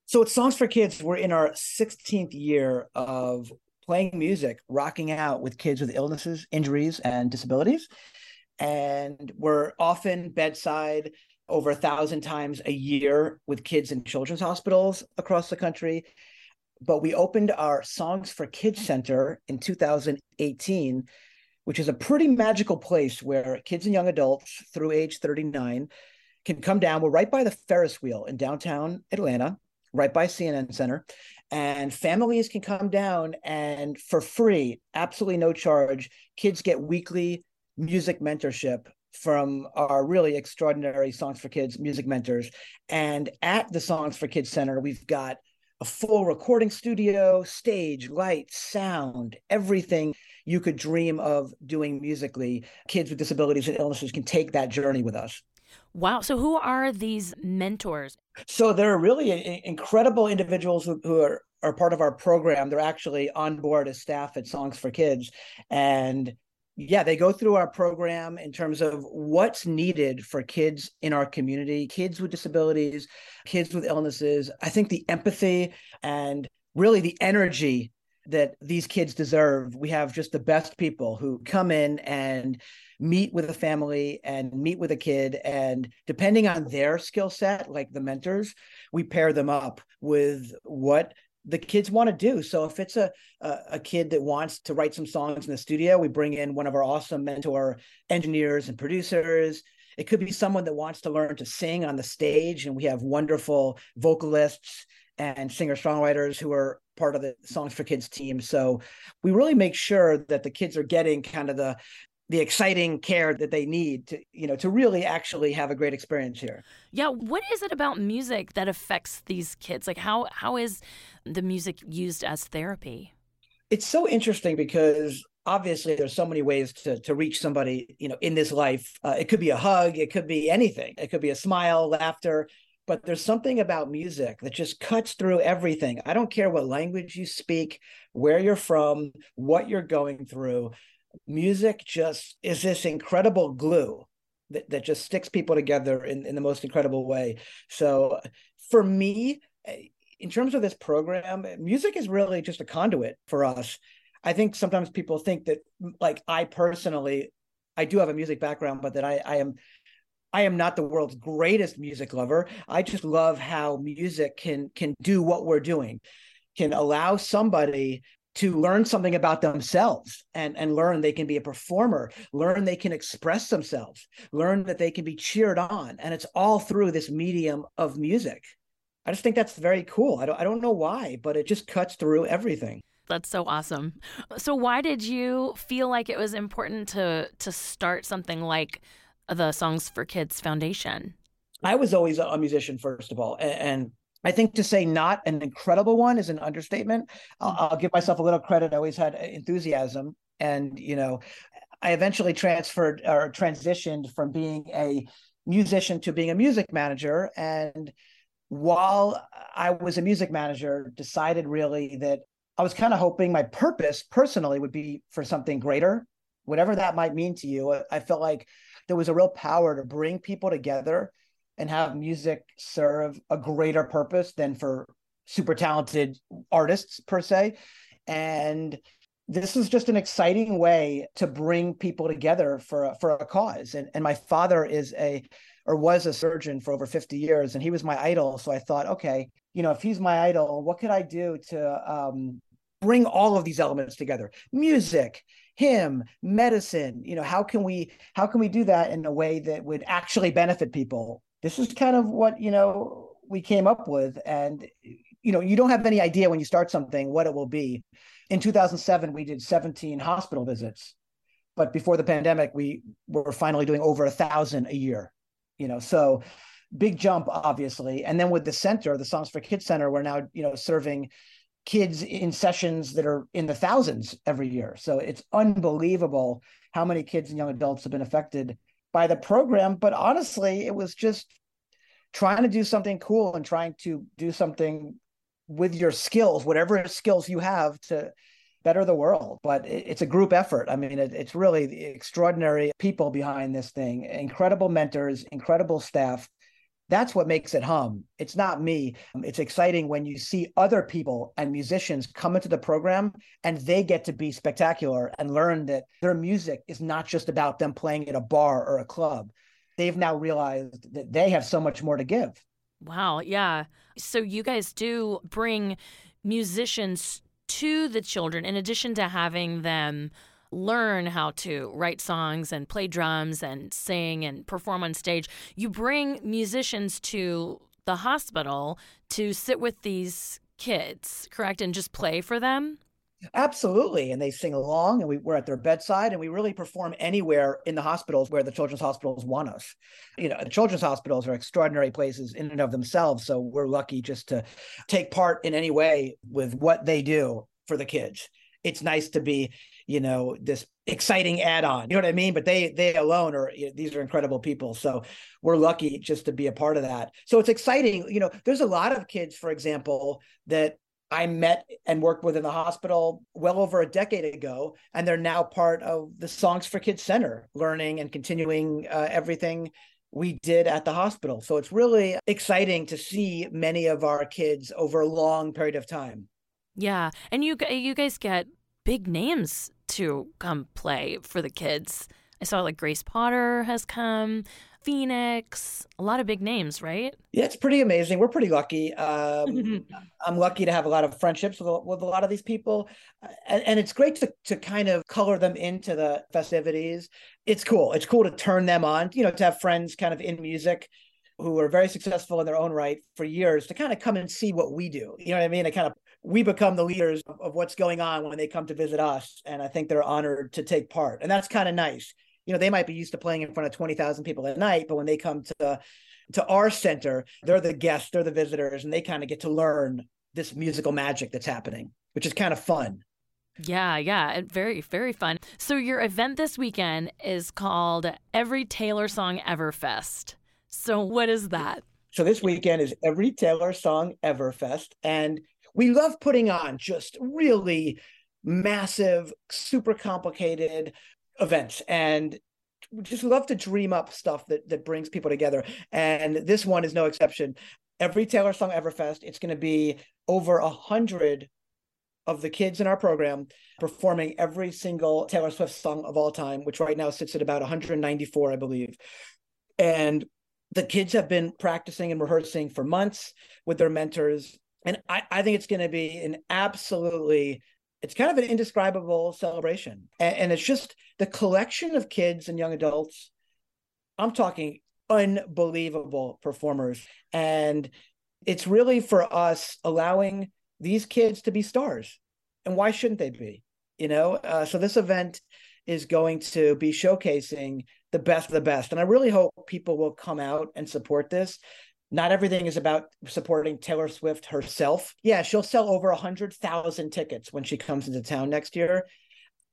[0.07, 1.03] So, it's Songs for Kids.
[1.03, 3.51] We're in our 16th year of
[3.87, 7.87] playing music, rocking out with kids with illnesses, injuries, and disabilities.
[8.59, 11.11] And we're often bedside
[11.47, 16.03] over a thousand times a year with kids in children's hospitals across the country.
[16.81, 21.05] But we opened our Songs for Kids Center in 2018,
[21.63, 25.87] which is a pretty magical place where kids and young adults through age 39
[26.43, 27.01] can come down.
[27.01, 29.57] We're right by the Ferris wheel in downtown Atlanta,
[29.93, 31.05] right by CNN Center
[31.51, 37.43] and families can come down and for free absolutely no charge kids get weekly
[37.77, 42.49] music mentorship from our really extraordinary Songs for Kids music mentors.
[42.89, 45.37] And at the Songs for Kids Center, we've got
[45.79, 52.65] a full recording studio, stage, light, sound, everything you could dream of doing musically.
[52.87, 55.41] Kids with disabilities and illnesses can take that journey with us.
[55.97, 56.21] Wow.
[56.21, 58.17] So, who are these mentors?
[58.45, 62.69] So, they're really incredible individuals who, who are, are part of our program.
[62.69, 65.31] They're actually on board as staff at Songs for Kids.
[65.71, 66.33] And
[66.75, 71.25] yeah, they go through our program in terms of what's needed for kids in our
[71.25, 73.07] community, kids with disabilities,
[73.47, 74.51] kids with illnesses.
[74.61, 77.91] I think the empathy and really the energy
[78.27, 79.75] that these kids deserve.
[79.75, 82.61] We have just the best people who come in and
[82.99, 85.37] meet with a family and meet with a kid.
[85.43, 88.53] And depending on their skill set, like the mentors,
[88.91, 91.13] we pair them up with what
[91.45, 92.43] the kids want to do.
[92.43, 95.57] So if it's a, a, a kid that wants to write some songs in the
[95.57, 99.63] studio, we bring in one of our awesome mentor engineers and producers.
[99.97, 102.83] It could be someone that wants to learn to sing on the stage, and we
[102.83, 104.85] have wonderful vocalists
[105.17, 108.41] and singer songwriters who are part of the Songs for Kids team.
[108.41, 108.81] So
[109.23, 111.77] we really make sure that the kids are getting kind of the
[112.29, 115.93] the exciting care that they need to you know to really actually have a great
[115.93, 116.63] experience here.
[116.91, 119.87] Yeah what is it about music that affects these kids?
[119.87, 120.81] Like how how is
[121.25, 123.13] the music used as therapy?
[123.69, 128.17] It's so interesting because obviously there's so many ways to to reach somebody you know
[128.19, 128.99] in this life.
[129.03, 130.95] Uh, it could be a hug it could be anything.
[130.97, 132.49] It could be a smile laughter
[132.87, 137.15] but there's something about music that just cuts through everything i don't care what language
[137.15, 137.79] you speak
[138.13, 140.71] where you're from what you're going through
[141.25, 144.05] music just is this incredible glue
[144.51, 147.37] that, that just sticks people together in, in the most incredible way.
[147.69, 148.19] So
[148.69, 149.83] for me, eh,
[150.19, 153.77] in terms of this program, music is really just a conduit for us.
[154.23, 155.59] I think sometimes people think that
[156.01, 157.31] like I personally,
[157.75, 159.55] I do have a music background, but that I, I am
[160.33, 162.47] I am not the world's greatest music lover.
[162.67, 165.99] I just love how music can can do what we're doing,
[166.57, 168.01] can allow somebody
[168.37, 172.75] to learn something about themselves and, and learn they can be a performer, learn they
[172.75, 175.97] can express themselves, learn that they can be cheered on.
[175.99, 178.43] And it's all through this medium of music.
[179.07, 180.19] I just think that's very cool.
[180.19, 182.81] I don't, I don't know why, but it just cuts through everything.
[183.07, 183.93] That's so awesome.
[184.37, 188.81] So why did you feel like it was important to to start something like
[189.29, 191.13] the Songs for Kids Foundation?
[191.63, 193.91] I was always a musician, first of all, and, and
[194.23, 197.09] I think to say not an incredible one is an understatement.
[197.39, 197.71] I'll, mm.
[197.71, 198.73] I'll, give myself a little credit.
[198.73, 201.21] I always had enthusiasm, and you know,
[201.81, 205.05] I eventually transferred or transitioned from being a
[205.45, 207.31] musician to being a music manager.
[207.37, 207.91] And
[208.49, 212.19] while I was a music manager, decided really that
[212.57, 216.05] I was kind of hoping my purpose personally would be for something greater,
[216.45, 217.75] whatever that might mean to you.
[217.91, 218.47] I felt like
[218.87, 221.11] there was a real power to bring people together
[221.57, 224.87] and have music serve a greater purpose than for
[225.25, 226.17] super talented
[226.51, 227.57] artists per se.
[228.07, 228.77] And
[229.27, 233.75] this is just an exciting way to bring people together for a, for a cause.
[233.75, 235.23] And and my father is a
[235.65, 238.37] or was a surgeon for over 50 years and he was my idol.
[238.37, 241.91] So i thought okay you know if he's my idol what could i do to
[241.91, 242.39] um,
[242.81, 244.31] bring all of these elements together?
[244.51, 245.23] Music
[245.57, 249.39] him medicine you know how can we how can we do that in a way
[249.39, 251.21] that would actually benefit people?
[251.41, 254.17] This is kind of what you know we came up with.
[254.25, 254.65] And
[255.21, 257.83] you know you don't have any idea when you start something what it will be.
[258.29, 260.93] In 2007 we did 17 hospital visits.
[261.55, 265.11] But before the pandemic we were finally doing over a thousand a year
[265.57, 266.21] you know so
[266.77, 268.05] big jump obviously.
[268.05, 271.09] And then with the center the songs for kids center we're now you know serving
[271.67, 277.03] kids in sessions that are in the thousands every year so it's unbelievable how many
[277.03, 278.57] kids and young adults have been affected
[278.93, 279.75] by the program.
[279.75, 281.27] But honestly, it was just
[282.13, 284.95] trying to do something cool and trying to do something
[285.47, 288.11] with your skills, whatever skills you have to
[288.63, 289.39] better the world.
[289.43, 290.67] But it's a group effort.
[290.69, 296.27] I mean, it's really extraordinary people behind this thing, incredible mentors, incredible staff
[296.89, 298.03] that's what makes it hum.
[298.17, 298.95] It's not me.
[299.15, 303.83] It's exciting when you see other people and musicians come into the program and they
[303.83, 308.07] get to be spectacular and learn that their music is not just about them playing
[308.07, 309.31] at a bar or a club.
[309.77, 312.31] They've now realized that they have so much more to give.
[312.81, 313.19] Wow.
[313.19, 313.65] Yeah.
[313.97, 315.77] So you guys do bring
[316.23, 320.11] musicians to the children in addition to having them
[320.51, 325.29] learn how to write songs and play drums and sing and perform on stage.
[325.55, 328.77] You bring musicians to the hospital
[329.09, 331.61] to sit with these kids, correct?
[331.61, 332.79] And just play for them?
[333.33, 334.11] Absolutely.
[334.11, 337.59] And they sing along and we, we're at their bedside and we really perform anywhere
[337.65, 339.75] in the hospitals where the children's hospitals want us.
[340.19, 343.25] You know, the children's hospitals are extraordinary places in and of themselves.
[343.25, 344.43] So we're lucky just to
[344.87, 348.29] take part in any way with what they do for the kids.
[348.63, 349.51] It's nice to be,
[349.87, 351.89] you know, this exciting add-on.
[351.89, 352.33] You know what I mean?
[352.33, 354.73] But they they alone are you know, these are incredible people.
[354.73, 355.03] So
[355.41, 357.11] we're lucky just to be a part of that.
[357.25, 358.05] So it's exciting.
[358.09, 360.77] You know, there's a lot of kids, for example, that
[361.09, 365.15] I met and worked with in the hospital well over a decade ago, and they're
[365.15, 369.71] now part of the Songs for Kids Center, learning and continuing uh, everything
[370.11, 371.39] we did at the hospital.
[371.39, 375.87] So it's really exciting to see many of our kids over a long period of
[375.87, 376.27] time.
[376.75, 378.47] Yeah, and you you guys get
[378.83, 382.07] big names to come play for the kids.
[382.41, 384.43] I saw like Grace Potter has come.
[384.83, 387.13] Phoenix, a lot of big names, right?
[387.33, 388.19] Yeah, it's pretty amazing.
[388.19, 388.93] We're pretty lucky.
[388.93, 389.85] Um,
[390.25, 392.87] I'm lucky to have a lot of friendships with, with a lot of these people,
[393.49, 397.09] and, and, it's great to to kind of color them into the festivities.
[397.45, 397.91] It's cool.
[397.91, 399.09] It's cool to turn them on.
[399.11, 400.87] You know, to have friends kind of in music
[401.37, 404.31] who are very successful in their own right for years to kind of come and
[404.31, 405.17] see what we do.
[405.19, 405.65] You know what I mean?
[405.65, 405.93] To kind of
[406.27, 409.61] we become the leaders of, what's going on when they come to visit us, and
[409.61, 412.13] I think they're honored to take part, and that's kind of nice
[412.47, 414.85] you know they might be used to playing in front of 20,000 people at night
[414.87, 415.79] but when they come to
[416.33, 419.49] to our center they're the guests they're the visitors and they kind of get to
[419.49, 423.03] learn this musical magic that's happening which is kind of fun
[423.63, 425.39] yeah, yeah, very, very fun.
[425.57, 430.35] So your event this weekend is called Every Taylor Song Ever Fest.
[430.69, 431.81] So what is that?
[432.11, 435.41] So this weekend is Every Taylor Song Ever Fest, and
[435.77, 437.99] we love putting on just really
[438.43, 440.93] massive, super complicated
[441.39, 442.37] events and
[443.03, 445.63] just love to dream up stuff that that brings people together.
[445.91, 447.55] And this one is no exception.
[447.99, 451.47] Every taylor song everfest it's going to be over a hundred
[452.25, 453.47] of the kids in our program
[453.79, 457.61] performing every single taylor swift song of all time which right now sits at about
[457.61, 458.95] 194 i believe.
[459.79, 460.25] And
[460.73, 463.33] the kids have been practicing and rehearsing for months
[463.65, 467.61] with their mentors and i, I think it's going to be an absolutely
[468.01, 470.07] it's kind of an indescribable celebration.
[470.19, 473.31] And, and, it's just the collection of kids and young adults.
[474.17, 477.05] I'm talking unbelievable performers.
[477.33, 477.89] And
[478.45, 482.19] it's really for us allowing these kids to be stars.
[482.65, 483.63] And why shouldn't they be?
[483.97, 485.41] You know, uh, so this event
[485.87, 488.91] is going to be showcasing the best of the best.
[488.91, 491.57] And I really hope people will come out and support this
[492.09, 495.13] not everything is about supporting Taylor Swift herself.
[495.23, 499.05] Yeah, she'll sell over 100,000 tickets when she comes into town next year.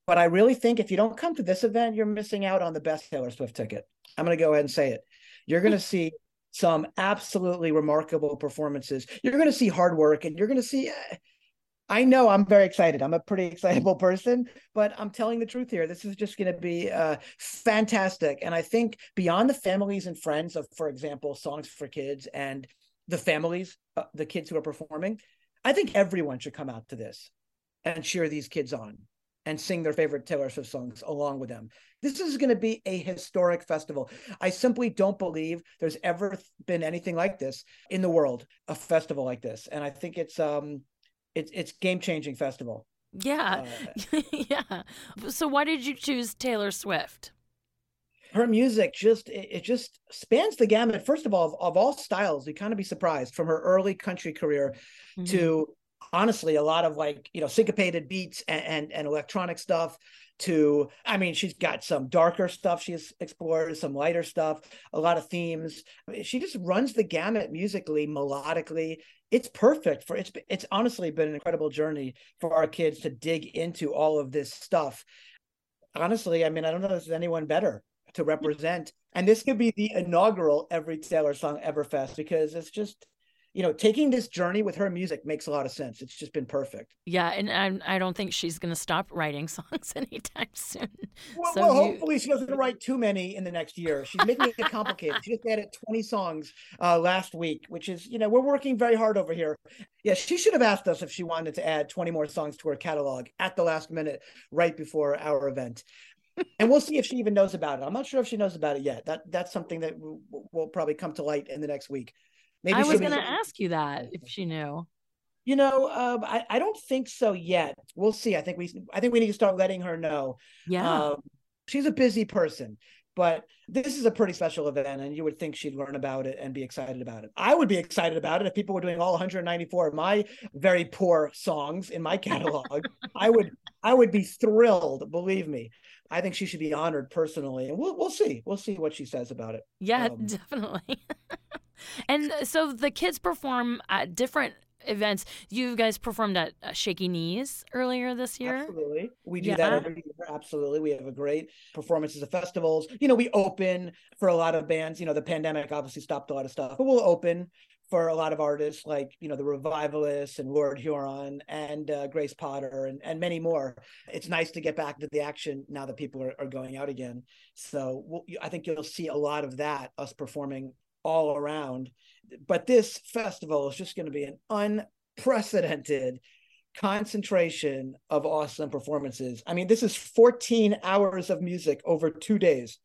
[0.07, 2.73] But I really think if you don't come to this event, you're missing out on
[2.73, 3.85] the best Taylor Swift ticket.
[4.19, 5.01] I'm going to go ahead and say it.
[5.47, 6.13] You're going to see
[6.51, 9.07] some absolutely remarkable performances.
[9.23, 11.17] You're going to see hard work and you're going to see uh,
[11.89, 13.03] I know I'm very excited.
[13.03, 15.87] I'm a pretty excitable person, but I'm telling the truth here.
[15.87, 18.39] This is just going to be uh, fantastic.
[18.43, 22.67] And I think beyond the families and friends of, for example, Songs for Kids and
[23.09, 25.21] the families, uh, the kids who are performing,
[25.63, 27.31] I think everyone should come out to this
[27.85, 28.97] and cheer these kids on
[29.47, 31.69] and sing their favorite Taylor Swift songs along with them.
[32.01, 34.11] This is going to be a historic festival.
[34.41, 39.25] I simply don't believe there's ever been anything like this in the world, a festival
[39.27, 39.69] like this.
[39.71, 40.81] And I think it's um
[41.35, 42.87] it's it's game changing festival.
[43.13, 43.65] Yeah,
[44.13, 44.83] uh, yeah.
[45.29, 47.33] So why did you choose Taylor Swift?
[48.33, 51.07] Her music just it, it, just spans the gamut.
[51.07, 53.95] First of all, of, of all styles, you kind of be surprised from her early
[53.95, 54.75] country career
[55.17, 55.25] mm-hmm.
[55.27, 55.69] to
[56.13, 59.97] honestly a lot of like you know syncopated beats and, and, and electronic stuff
[60.39, 64.61] to i mean she's got some darker stuff she's explored some lighter stuff
[64.93, 65.83] a lot of themes
[66.23, 68.99] she just runs the gamut musically melodically
[69.35, 73.47] it's perfect for it's it's honestly been an incredible journey for our kids to dig
[73.57, 75.05] into all of this stuff.
[75.97, 77.83] Honestly i mean i don't know if there's anyone better
[78.15, 82.71] to represent and this could be the inaugural every taylor song ever fest because it's
[82.71, 83.07] just
[83.55, 86.03] you know, taking this journey with her music makes a lot of sense.
[86.03, 86.93] It's just been perfect.
[87.07, 90.89] Yeah, and I, I don't think she's going to stop writing songs anytime soon.
[91.37, 91.81] Well, so well you...
[91.83, 94.05] hopefully she doesn't write too many in the next year.
[94.05, 95.25] She's making it complicated.
[95.25, 98.97] she just added 20 songs uh, last week, which is, you know, we're working very
[98.97, 99.57] hard over here.
[100.03, 102.69] Yeah, she should have asked us if she wanted to add 20 more songs to
[102.71, 105.85] her catalog at the last minute, right before our event.
[106.59, 107.85] and we'll see if she even knows about it.
[107.85, 109.07] I'm not sure if she knows about it yet.
[109.07, 110.21] That that's something that will,
[110.51, 112.13] will probably come to light in the next week.
[112.65, 114.87] Maybe I was going to ask you that if she knew.
[115.45, 117.75] You know, um, I, I don't think so yet.
[117.95, 118.35] We'll see.
[118.35, 120.39] I think we I think we need to start letting her know.
[120.67, 121.17] Yeah, um,
[121.69, 122.79] she's a busy person,
[123.15, 126.39] But this is a pretty special event, and you would think she'd learn about it
[126.41, 127.31] and be excited about it.
[127.37, 130.87] I would be excited about it if people were doing all 194 of my very
[130.87, 132.85] poor songs in my catalog.
[133.15, 133.51] I would,
[133.83, 135.11] I would be thrilled.
[135.11, 135.71] Believe me.
[136.11, 138.43] I think she should be honored personally, and we'll we'll see.
[138.47, 139.63] We'll see what she says about it.
[139.81, 141.05] Yeah, um, definitely.
[142.09, 144.55] and so the kids perform at different
[144.87, 145.25] events.
[145.51, 148.57] You guys performed at Shaky Knees earlier this year.
[148.57, 149.57] Absolutely, we do yeah.
[149.57, 150.27] that every year.
[150.29, 152.87] Absolutely, we have a great performances at festivals.
[153.01, 155.01] You know, we open for a lot of bands.
[155.01, 157.51] You know, the pandemic obviously stopped a lot of stuff, but we'll open
[157.91, 162.07] for a lot of artists like you know the Revivalists and Lord Huron and uh,
[162.07, 163.77] Grace Potter and, and many more.
[164.13, 166.89] It's nice to get back to the action now that people are, are going out
[166.89, 167.23] again.
[167.55, 170.73] So we'll, I think you'll see a lot of that us performing
[171.05, 171.91] all around.
[172.47, 174.39] But this festival is just going to be an
[175.19, 176.19] unprecedented
[176.77, 179.43] concentration of awesome performances.
[179.47, 182.79] I mean, this is 14 hours of music over two days.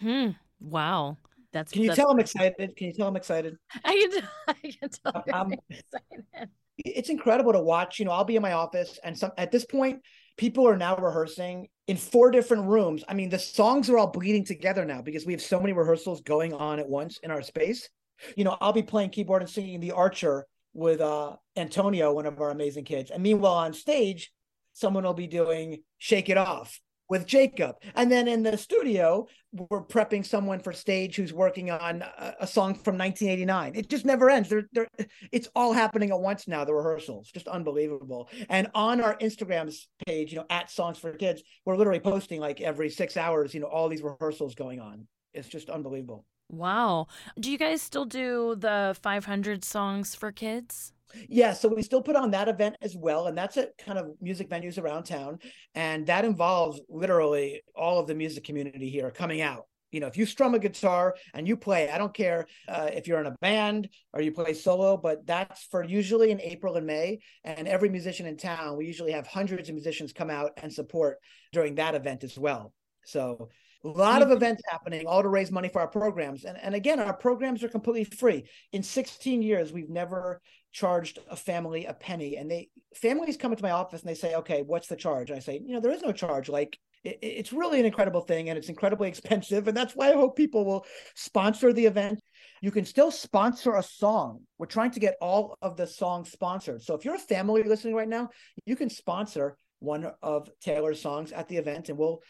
[0.00, 0.30] Hmm.
[0.60, 1.18] Wow.
[1.52, 2.76] That's Can you that's tell I'm excited?
[2.76, 3.56] Can you tell I'm excited?
[3.84, 6.48] I can tell, I can tell I'm excited.
[6.78, 7.98] It's incredible to watch.
[7.98, 10.00] You know, I'll be in my office and some at this point,
[10.36, 13.04] people are now rehearsing in four different rooms.
[13.08, 16.20] I mean, the songs are all bleeding together now because we have so many rehearsals
[16.22, 17.88] going on at once in our space.
[18.36, 22.40] You know, I'll be playing keyboard and singing The Archer with uh, Antonio, one of
[22.40, 23.10] our amazing kids.
[23.10, 24.32] And meanwhile, on stage,
[24.72, 27.76] someone will be doing Shake It Off with Jacob.
[27.94, 32.46] And then in the studio, we're prepping someone for stage who's working on a, a
[32.46, 33.74] song from 1989.
[33.74, 34.48] It just never ends.
[34.48, 34.88] They're, they're,
[35.30, 38.28] it's all happening at once now, the rehearsals, just unbelievable.
[38.48, 42.60] And on our Instagram's page, you know, at Songs for Kids, we're literally posting like
[42.60, 45.06] every six hours, you know, all these rehearsals going on.
[45.32, 46.24] It's just unbelievable.
[46.48, 47.08] Wow.
[47.38, 50.93] Do you guys still do the 500 songs for kids?
[51.28, 54.12] Yeah, so we still put on that event as well, and that's at kind of
[54.20, 55.38] music venues around town,
[55.74, 59.66] and that involves literally all of the music community here coming out.
[59.92, 63.06] You know, if you strum a guitar and you play, I don't care uh, if
[63.06, 66.84] you're in a band or you play solo, but that's for usually in April and
[66.84, 67.20] May.
[67.44, 71.18] And every musician in town, we usually have hundreds of musicians come out and support
[71.52, 72.72] during that event as well.
[73.04, 73.50] So
[73.84, 74.36] a lot of mm-hmm.
[74.38, 76.44] events happening, all to raise money for our programs.
[76.44, 78.44] And, and again, our programs are completely free.
[78.72, 80.40] In 16 years, we've never
[80.72, 82.36] charged a family a penny.
[82.36, 85.30] And they families come into my office and they say, okay, what's the charge?
[85.30, 86.48] I say, you know, there is no charge.
[86.48, 89.68] Like it, it's really an incredible thing and it's incredibly expensive.
[89.68, 92.20] And that's why I hope people will sponsor the event.
[92.62, 94.40] You can still sponsor a song.
[94.58, 96.82] We're trying to get all of the songs sponsored.
[96.82, 98.30] So if you're a family listening right now,
[98.64, 102.20] you can sponsor one of Taylor's songs at the event and we'll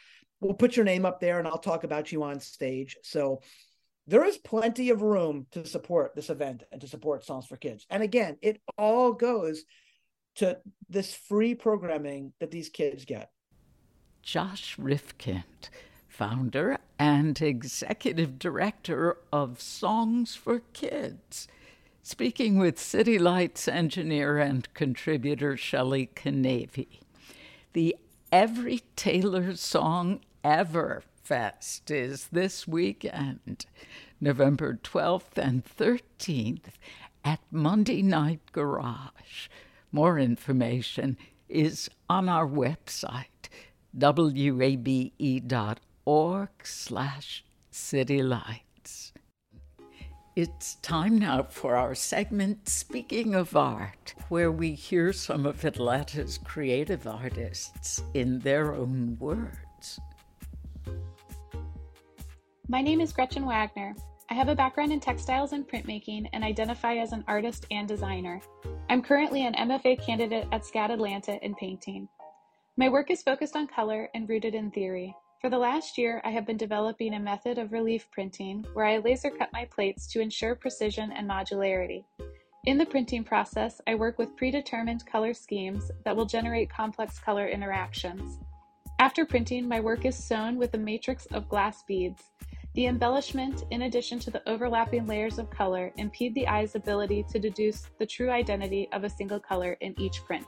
[0.41, 2.97] we'll put your name up there and I'll talk about you on stage.
[3.03, 3.41] So
[4.07, 7.87] there is plenty of room to support this event and to support Songs for Kids.
[7.89, 9.64] And again, it all goes
[10.37, 10.59] to
[10.89, 13.30] this free programming that these kids get.
[14.22, 15.68] Josh Rifkind,
[16.09, 21.49] founder and executive director of Songs for Kids,
[22.03, 27.01] speaking with City Lights engineer and contributor Shelley Canavy.
[27.72, 27.97] The
[28.35, 33.64] Every Taylor Song Ever Fest is this weekend,
[34.20, 36.64] November 12th and 13th
[37.24, 39.47] at Monday Night Garage.
[39.93, 41.16] More information
[41.49, 43.47] is on our website,
[43.97, 44.91] wabe.org
[46.64, 48.64] slash citylight.
[50.37, 56.39] It's time now for our segment, Speaking of Art, where we hear some of Atlanta's
[56.39, 60.01] creative artists in their own words.
[62.66, 63.95] My name is Gretchen Wagner.
[64.28, 68.41] I have a background in textiles and printmaking and identify as an artist and designer.
[68.91, 72.09] I'm currently an MFA candidate at SCAD Atlanta in painting.
[72.76, 75.14] My work is focused on color and rooted in theory.
[75.45, 78.97] For the last year, I have been developing a method of relief printing where I
[78.97, 82.05] laser cut my plates to ensure precision and modularity.
[82.65, 87.47] In the printing process, I work with predetermined color schemes that will generate complex color
[87.47, 88.39] interactions.
[88.99, 92.23] After printing, my work is sewn with a matrix of glass beads.
[92.73, 97.39] The embellishment, in addition to the overlapping layers of color, impede the eye's ability to
[97.39, 100.47] deduce the true identity of a single color in each print.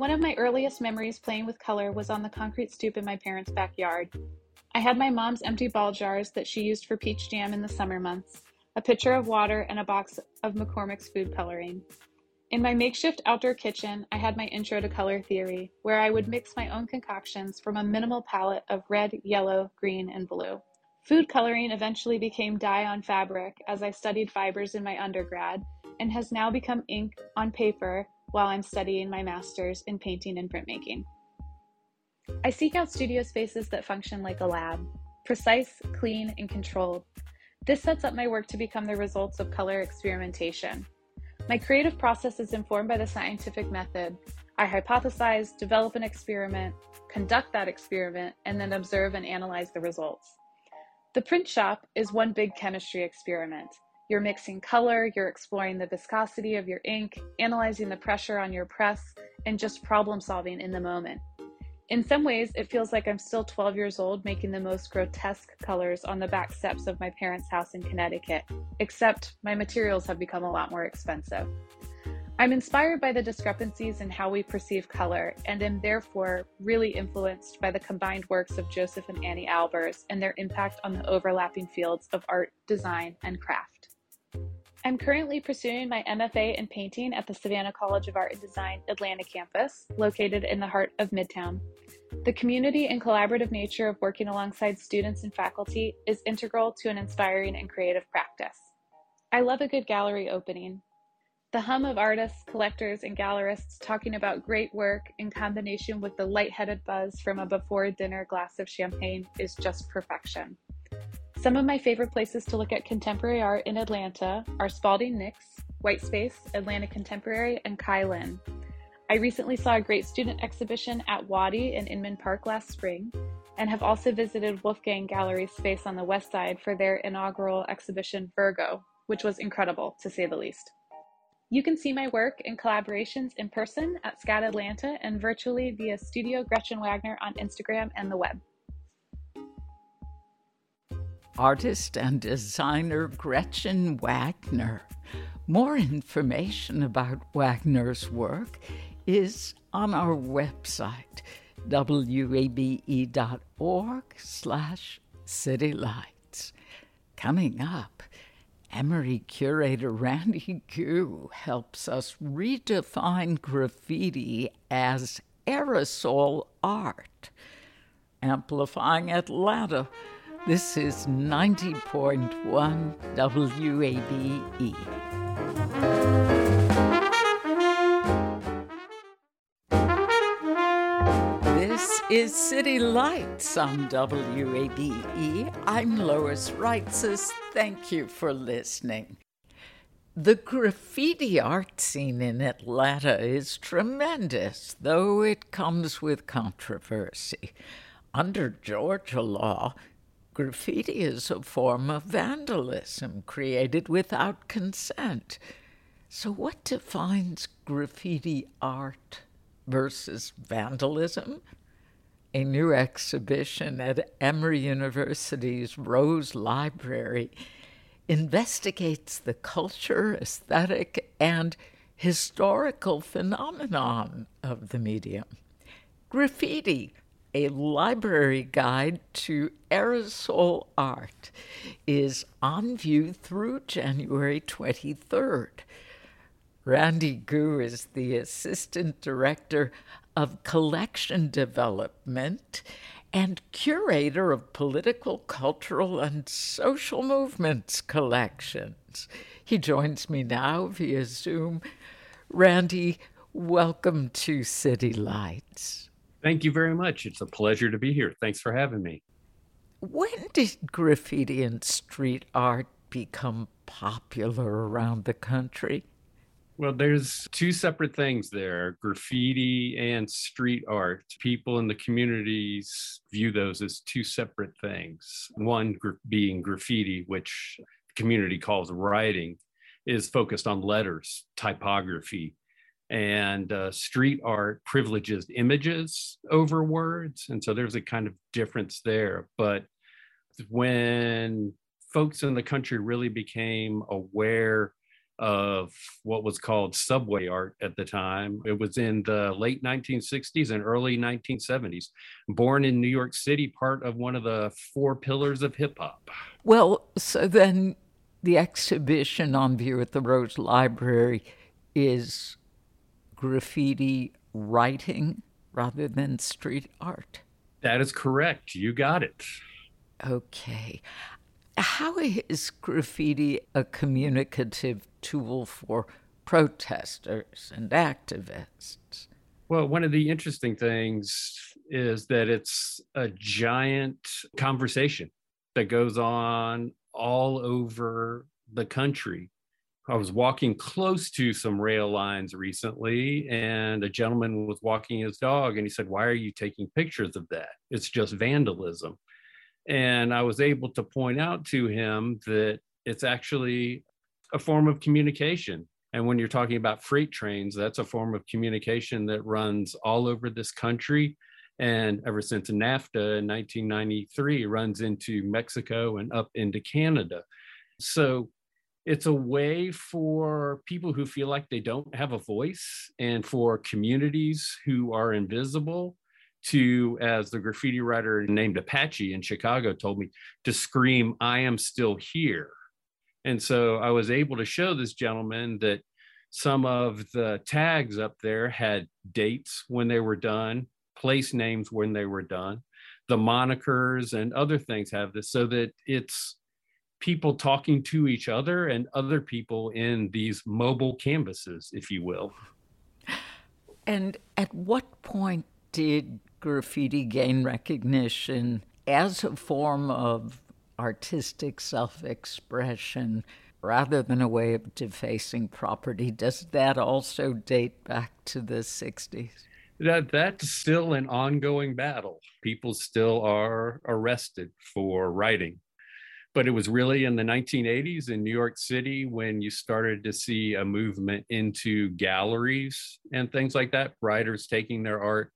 [0.00, 3.16] One of my earliest memories playing with color was on the concrete stoop in my
[3.16, 4.08] parents' backyard.
[4.74, 7.68] I had my mom's empty ball jars that she used for peach jam in the
[7.68, 8.40] summer months,
[8.76, 11.82] a pitcher of water, and a box of McCormick's food coloring.
[12.50, 16.28] In my makeshift outdoor kitchen, I had my intro to color theory, where I would
[16.28, 20.62] mix my own concoctions from a minimal palette of red, yellow, green, and blue.
[21.02, 25.62] Food coloring eventually became dye on fabric as I studied fibers in my undergrad,
[26.00, 30.50] and has now become ink on paper while I'm studying my master's in painting and
[30.50, 31.04] printmaking.
[32.44, 34.80] I seek out studio spaces that function like a lab.
[35.26, 37.04] precise, clean, and controlled.
[37.66, 40.84] This sets up my work to become the results of color experimentation.
[41.48, 44.16] My creative process is informed by the scientific method.
[44.58, 46.74] I hypothesize, develop an experiment,
[47.10, 50.36] conduct that experiment, and then observe and analyze the results.
[51.14, 53.68] The print shop is one big chemistry experiment.
[54.10, 58.64] You're mixing color, you're exploring the viscosity of your ink, analyzing the pressure on your
[58.64, 59.14] press,
[59.46, 61.20] and just problem solving in the moment.
[61.90, 65.56] In some ways, it feels like I'm still 12 years old making the most grotesque
[65.62, 68.42] colors on the back steps of my parents' house in Connecticut,
[68.80, 71.46] except my materials have become a lot more expensive.
[72.40, 77.60] I'm inspired by the discrepancies in how we perceive color and am therefore really influenced
[77.60, 81.68] by the combined works of Joseph and Anni Albers and their impact on the overlapping
[81.68, 83.79] fields of art, design, and craft.
[84.84, 88.80] I'm currently pursuing my MFA in painting at the Savannah College of Art and Design
[88.88, 91.60] Atlanta campus, located in the heart of Midtown.
[92.24, 96.96] The community and collaborative nature of working alongside students and faculty is integral to an
[96.96, 98.56] inspiring and creative practice.
[99.32, 100.80] I love a good gallery opening,
[101.52, 106.24] the hum of artists, collectors, and gallerists talking about great work in combination with the
[106.24, 110.56] light-headed buzz from a before dinner glass of champagne is just perfection.
[111.40, 115.38] Some of my favorite places to look at contemporary art in Atlanta are Spalding Nix,
[115.80, 118.38] White Space, Atlanta Contemporary, and Kai Lin.
[119.10, 123.10] I recently saw a great student exhibition at Wadi in Inman Park last spring,
[123.56, 128.30] and have also visited Wolfgang Gallery's space on the west side for their inaugural exhibition
[128.36, 130.72] Virgo, which was incredible to say the least.
[131.48, 135.96] You can see my work and collaborations in person at SCAD Atlanta and virtually via
[135.96, 138.38] Studio Gretchen Wagner on Instagram and the web.
[141.38, 144.82] Artist and designer Gretchen Wagner.
[145.46, 148.58] More information about Wagner's work
[149.06, 151.22] is on our website,
[151.66, 152.84] wabe.org
[154.16, 156.52] slash citylights.
[157.16, 158.02] Coming up,
[158.72, 167.30] Emory curator Randy Gue helps us redefine graffiti as aerosol art.
[168.22, 169.88] Amplifying Atlanta,
[170.46, 174.74] this is 90.1 WABE.
[181.58, 185.54] This is City Lights on WABE.
[185.66, 187.30] I'm Lois Reitzes.
[187.52, 189.18] Thank you for listening.
[190.16, 197.52] The graffiti art scene in Atlanta is tremendous, though it comes with controversy.
[198.12, 199.74] Under Georgia law,
[200.40, 205.38] graffiti is a form of vandalism created without consent.
[206.08, 209.20] So, what defines graffiti art?
[209.66, 211.40] versus vandalism.
[212.34, 217.30] A new exhibition at Emory University's Rose Library
[218.08, 221.56] investigates the culture, aesthetic, and
[221.94, 225.26] historical phenomenon of the medium.
[226.08, 226.92] Graffiti,
[227.34, 231.30] a library guide to aerosol art,
[231.86, 235.50] is on view through January 23rd.
[236.64, 239.72] Randy Gue is the Assistant Director
[240.16, 242.62] of Collection Development
[243.12, 249.08] and Curator of Political, Cultural, and Social Movements Collections.
[249.44, 251.60] He joins me now via Zoom.
[252.28, 252.98] Randy,
[253.32, 255.89] welcome to City Lights.
[256.22, 257.06] Thank you very much.
[257.06, 258.14] It's a pleasure to be here.
[258.20, 259.02] Thanks for having me.
[259.80, 265.84] When did graffiti and street art become popular around the country?
[266.58, 271.04] Well, there's two separate things there graffiti and street art.
[271.18, 275.28] People in the communities view those as two separate things.
[275.36, 277.64] One being graffiti, which the
[277.96, 279.38] community calls writing,
[279.86, 282.34] is focused on letters, typography.
[282.90, 287.26] And uh, street art privileges images over words.
[287.28, 289.28] And so there's a kind of difference there.
[289.38, 289.64] But
[290.48, 291.52] when
[291.92, 294.72] folks in the country really became aware
[295.20, 295.70] of
[296.02, 298.40] what was called subway art at the time.
[298.46, 301.86] It was in the late 1960s and early 1970s.
[302.28, 306.10] Born in New York City, part of one of the four pillars of hip hop.
[306.42, 307.76] Well, so then
[308.22, 311.22] the exhibition on view at the Rose Library
[311.74, 312.38] is
[313.20, 315.20] graffiti writing
[315.52, 317.20] rather than street art.
[317.60, 318.54] That is correct.
[318.54, 319.22] You got it.
[320.06, 320.80] Okay.
[321.58, 325.86] How is graffiti a communicative tool for
[326.24, 329.08] protesters and activists?
[329.50, 331.36] Well, one of the interesting things
[331.68, 333.98] is that it's a giant
[334.38, 335.10] conversation
[335.54, 339.28] that goes on all over the country.
[339.90, 345.18] I was walking close to some rail lines recently, and a gentleman was walking his
[345.18, 347.50] dog, and he said, Why are you taking pictures of that?
[347.72, 348.96] It's just vandalism.
[349.68, 353.84] And I was able to point out to him that it's actually
[354.32, 355.68] a form of communication.
[355.92, 360.06] And when you're talking about freight trains, that's a form of communication that runs all
[360.06, 361.16] over this country.
[361.58, 367.22] And ever since NAFTA in 1993 runs into Mexico and up into Canada.
[367.80, 368.30] So
[368.86, 373.58] it's a way for people who feel like they don't have a voice and for
[373.58, 375.96] communities who are invisible
[376.46, 380.10] to, as the graffiti writer named Apache in Chicago told me,
[380.44, 382.50] to scream, I am still here.
[383.24, 385.80] And so I was able to show this gentleman that
[386.30, 391.92] some of the tags up there had dates when they were done, place names when
[391.92, 392.62] they were done.
[393.08, 396.36] The monikers and other things have this so that it's
[397.00, 402.32] people talking to each other and other people in these mobile canvases, if you will.
[403.86, 410.40] And at what point did graffiti gain recognition as a form of
[410.78, 413.24] artistic self expression
[413.62, 416.10] rather than a way of defacing property?
[416.10, 419.30] Does that also date back to the 60s?
[419.78, 422.20] That, that's still an ongoing battle.
[422.42, 425.58] People still are arrested for writing
[426.34, 430.12] but it was really in the 1980s in New York City when you started to
[430.12, 435.32] see a movement into galleries and things like that, writers taking their art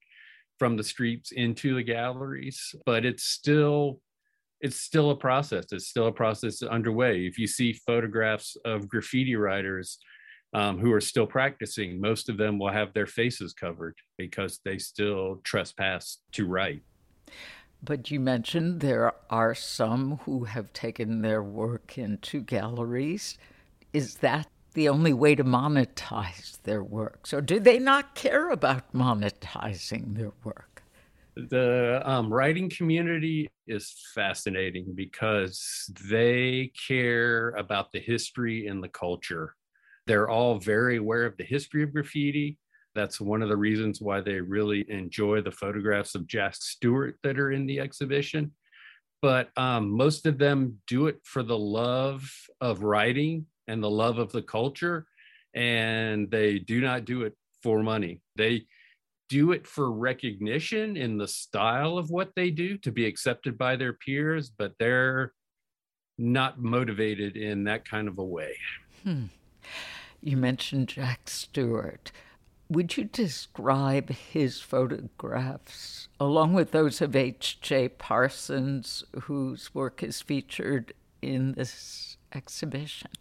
[0.57, 2.73] from the streets into the galleries.
[2.85, 3.99] But it's still
[4.61, 5.65] it's still a process.
[5.71, 7.25] It's still a process underway.
[7.27, 9.99] If you see photographs of graffiti writers
[10.53, 14.77] um, who are still practicing, most of them will have their faces covered because they
[14.77, 16.81] still trespass to write.
[17.85, 23.37] But you mentioned there are some who have taken their work into galleries.
[23.93, 28.91] Is that the only way to monetize their works, or do they not care about
[28.93, 30.83] monetizing their work?
[31.35, 39.55] The um, writing community is fascinating because they care about the history and the culture.
[40.07, 42.57] They're all very aware of the history of graffiti.
[42.95, 47.37] That's one of the reasons why they really enjoy the photographs of Jack Stewart that
[47.37, 48.51] are in the exhibition.
[49.21, 52.31] But um, most of them do it for the love
[52.61, 55.05] of writing and the love of the culture.
[55.53, 58.21] And they do not do it for money.
[58.35, 58.65] They
[59.29, 63.75] do it for recognition in the style of what they do to be accepted by
[63.75, 65.33] their peers, but they're
[66.17, 68.55] not motivated in that kind of a way.
[69.03, 69.25] Hmm.
[70.21, 72.11] You mentioned Jack Stewart.
[72.69, 77.89] Would you describe his photographs, along with those of H.J.
[77.89, 83.11] Parsons, whose work is featured in this exhibition?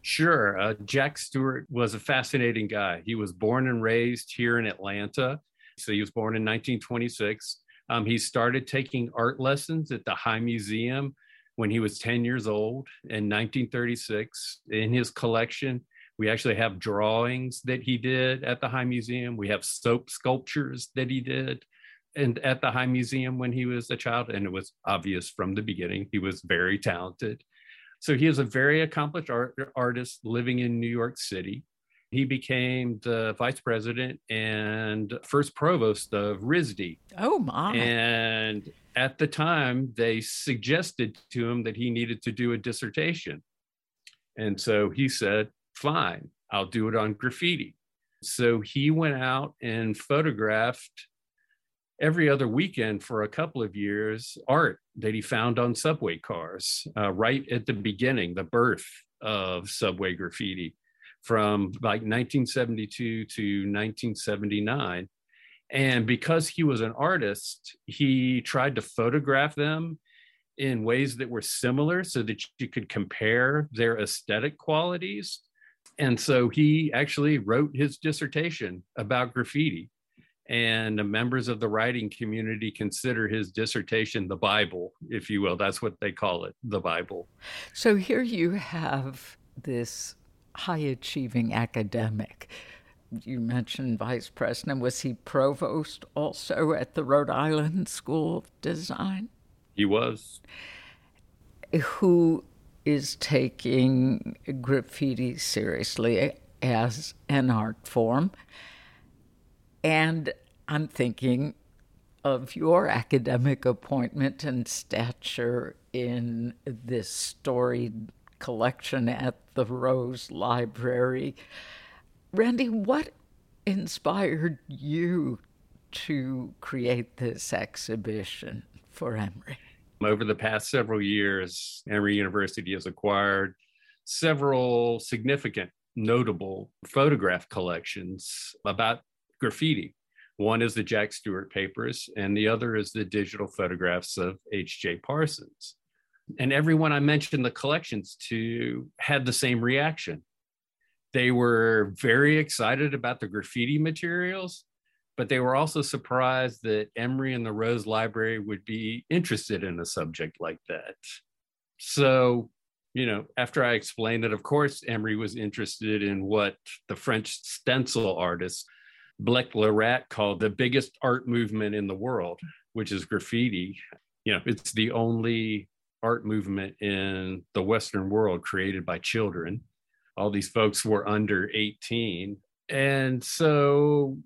[0.00, 0.58] Sure.
[0.58, 3.02] Uh, Jack Stewart was a fascinating guy.
[3.04, 5.38] He was born and raised here in Atlanta.
[5.78, 7.58] So he was born in 1926.
[7.90, 11.14] Um, he started taking art lessons at the High Museum
[11.56, 14.60] when he was 10 years old in 1936.
[14.70, 15.82] In his collection,
[16.22, 19.36] we actually have drawings that he did at the High Museum.
[19.36, 21.64] We have soap sculptures that he did
[22.14, 24.30] and at the High Museum when he was a child.
[24.30, 27.42] And it was obvious from the beginning he was very talented.
[27.98, 31.64] So he is a very accomplished art, artist living in New York City.
[32.12, 36.98] He became the vice president and first provost of RISD.
[37.18, 37.74] Oh, my.
[37.74, 43.42] And at the time, they suggested to him that he needed to do a dissertation.
[44.38, 47.74] And so he said, fine, I'll do it on graffiti.
[48.22, 51.08] So he went out and photographed
[52.00, 56.86] every other weekend for a couple of years art that he found on subway cars,
[56.96, 58.86] uh, right at the beginning, the birth
[59.20, 60.74] of subway graffiti
[61.22, 65.08] from like 1972 to 1979.
[65.70, 69.98] And because he was an artist, he tried to photograph them
[70.58, 75.40] in ways that were similar so that you could compare their aesthetic qualities
[75.98, 79.90] and so he actually wrote his dissertation about graffiti.
[80.48, 85.56] And members of the writing community consider his dissertation the Bible, if you will.
[85.56, 87.28] That's what they call it, the Bible.
[87.72, 90.16] So here you have this
[90.54, 92.48] high achieving academic.
[93.24, 94.80] You mentioned Vice President.
[94.80, 99.28] Was he provost also at the Rhode Island School of Design?
[99.74, 100.40] He was.
[101.72, 102.44] Who
[102.84, 108.30] is taking graffiti seriously as an art form.
[109.84, 110.32] And
[110.68, 111.54] I'm thinking
[112.24, 121.34] of your academic appointment and stature in this storied collection at the Rose Library.
[122.32, 123.10] Randy, what
[123.66, 125.38] inspired you
[125.92, 129.58] to create this exhibition for Emory?
[130.04, 133.54] Over the past several years, Emory University has acquired
[134.04, 139.00] several significant, notable photograph collections about
[139.40, 139.94] graffiti.
[140.38, 144.96] One is the Jack Stewart papers, and the other is the digital photographs of H.J.
[144.96, 145.76] Parsons.
[146.38, 150.22] And everyone I mentioned the collections to had the same reaction.
[151.12, 154.64] They were very excited about the graffiti materials,
[155.16, 159.78] but they were also surprised that Emory and the Rose Library would be interested in
[159.80, 160.94] a subject like that.
[161.78, 162.50] So,
[162.94, 166.56] you know, after I explained that, of course, Emory was interested in what
[166.88, 168.66] the French stencil artist
[169.22, 172.40] Blek le Rat called the biggest art movement in the world,
[172.72, 173.78] which is graffiti.
[174.24, 175.68] You know, it's the only
[176.02, 179.62] art movement in the Western world created by children.
[180.16, 182.36] All these folks were under 18.
[182.68, 184.18] And so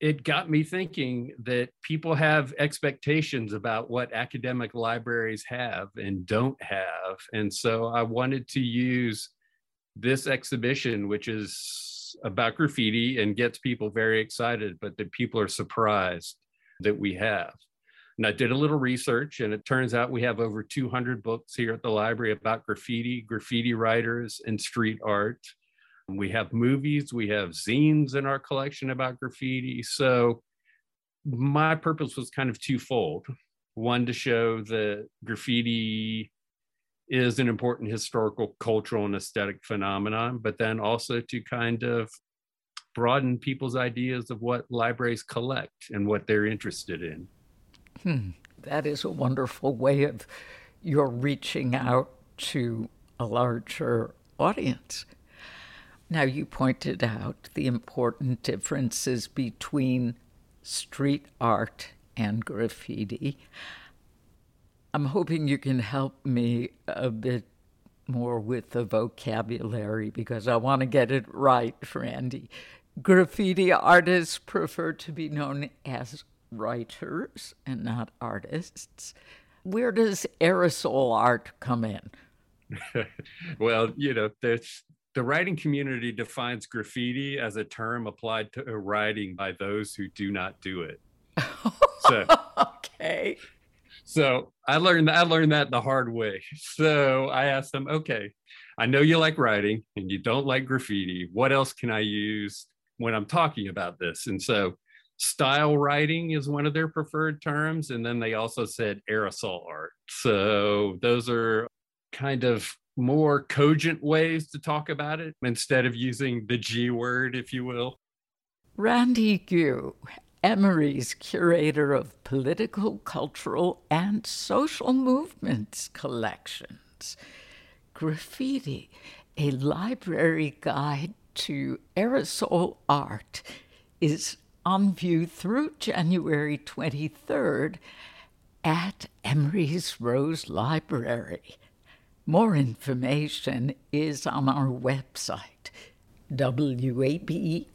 [0.00, 6.60] it got me thinking that people have expectations about what academic libraries have and don't
[6.62, 7.16] have.
[7.32, 9.30] And so I wanted to use
[9.94, 15.48] this exhibition, which is about graffiti and gets people very excited, but that people are
[15.48, 16.36] surprised
[16.80, 17.54] that we have.
[18.18, 21.54] And I did a little research, and it turns out we have over 200 books
[21.54, 25.40] here at the library about graffiti, graffiti writers, and street art.
[26.08, 29.82] We have movies, we have zines in our collection about graffiti.
[29.82, 30.42] So
[31.24, 33.26] my purpose was kind of twofold.
[33.74, 36.30] One, to show that graffiti
[37.08, 42.10] is an important historical, cultural, and aesthetic phenomenon, but then also to kind of
[42.94, 47.28] broaden people's ideas of what libraries collect and what they're interested in.
[48.02, 48.30] Hmm.
[48.62, 50.26] That is a wonderful way of
[50.82, 52.88] your reaching out to
[53.20, 55.04] a larger audience.
[56.08, 60.16] Now, you pointed out the important differences between
[60.62, 63.38] street art and graffiti.
[64.94, 67.44] I'm hoping you can help me a bit
[68.06, 72.48] more with the vocabulary because I want to get it right, Randy.
[73.02, 79.12] Graffiti artists prefer to be known as writers and not artists.
[79.64, 82.10] Where does aerosol art come in?
[83.58, 84.82] well, you know, there's
[85.16, 90.30] the writing community defines graffiti as a term applied to writing by those who do
[90.30, 91.00] not do it.
[92.00, 92.26] So,
[92.58, 93.38] okay.
[94.04, 96.42] So I learned I learned that the hard way.
[96.56, 98.30] So I asked them, okay,
[98.78, 101.30] I know you like writing and you don't like graffiti.
[101.32, 102.66] What else can I use
[102.98, 104.26] when I'm talking about this?
[104.26, 104.74] And so
[105.16, 107.88] style writing is one of their preferred terms.
[107.88, 109.92] And then they also said aerosol art.
[110.10, 111.68] So those are
[112.12, 117.36] kind of more cogent ways to talk about it instead of using the G word,
[117.36, 117.98] if you will.
[118.76, 119.94] Randy Gue,
[120.42, 127.16] Emory's curator of political, cultural, and social movements collections.
[127.94, 128.90] Graffiti,
[129.36, 133.42] a library guide to aerosol art,
[134.00, 137.76] is on view through January 23rd
[138.64, 141.56] at Emory's Rose Library.
[142.28, 145.70] More information is on our website,
[146.28, 147.68] wabe.org.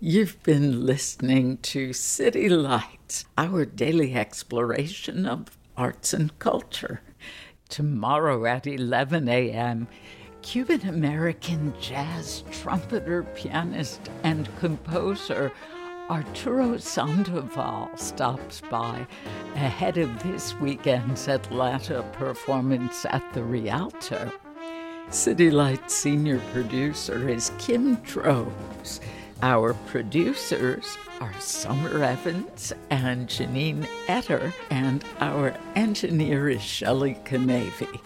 [0.00, 7.02] You've been listening to City Lights, our daily exploration of arts and culture.
[7.68, 9.86] Tomorrow at 11 a.m.,
[10.42, 15.52] Cuban American jazz trumpeter, pianist, and composer
[16.10, 19.06] Arturo Sandoval stops by
[19.54, 24.30] ahead of this weekend's Atlanta performance at the Rialto.
[25.08, 29.00] City Light senior producer is Kim Drobes.
[29.40, 37.98] Our producers are Summer Evans and Janine Etter, and our engineer is Shelley Canavy.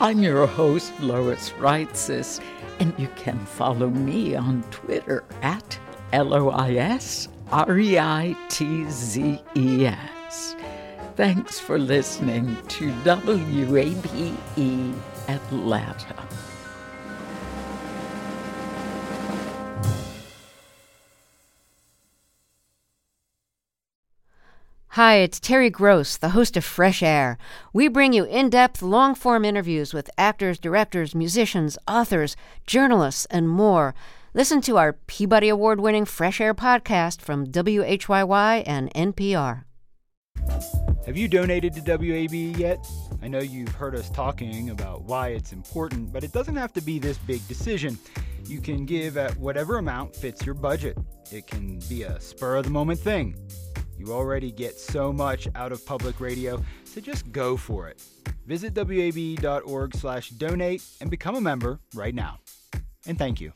[0.00, 2.40] I'm your host, Lois Reitzes,
[2.78, 5.78] and you can follow me on Twitter at
[6.12, 10.54] L O I S R E I T Z E S.
[11.16, 14.94] Thanks for listening to WABE
[15.28, 16.28] Atlanta.
[24.88, 27.38] Hi, it's Terry Gross, the host of Fresh Air.
[27.72, 32.36] We bring you in depth, long form interviews with actors, directors, musicians, authors,
[32.66, 33.94] journalists, and more.
[34.38, 39.64] Listen to our Peabody Award winning Fresh Air podcast from WHYY and NPR.
[41.06, 42.78] Have you donated to WABE yet?
[43.20, 46.80] I know you've heard us talking about why it's important, but it doesn't have to
[46.80, 47.98] be this big decision.
[48.44, 50.96] You can give at whatever amount fits your budget.
[51.32, 53.34] It can be a spur of the moment thing.
[53.98, 58.00] You already get so much out of public radio, so just go for it.
[58.46, 62.38] Visit wabe.org/donate and become a member right now.
[63.04, 63.52] And thank you.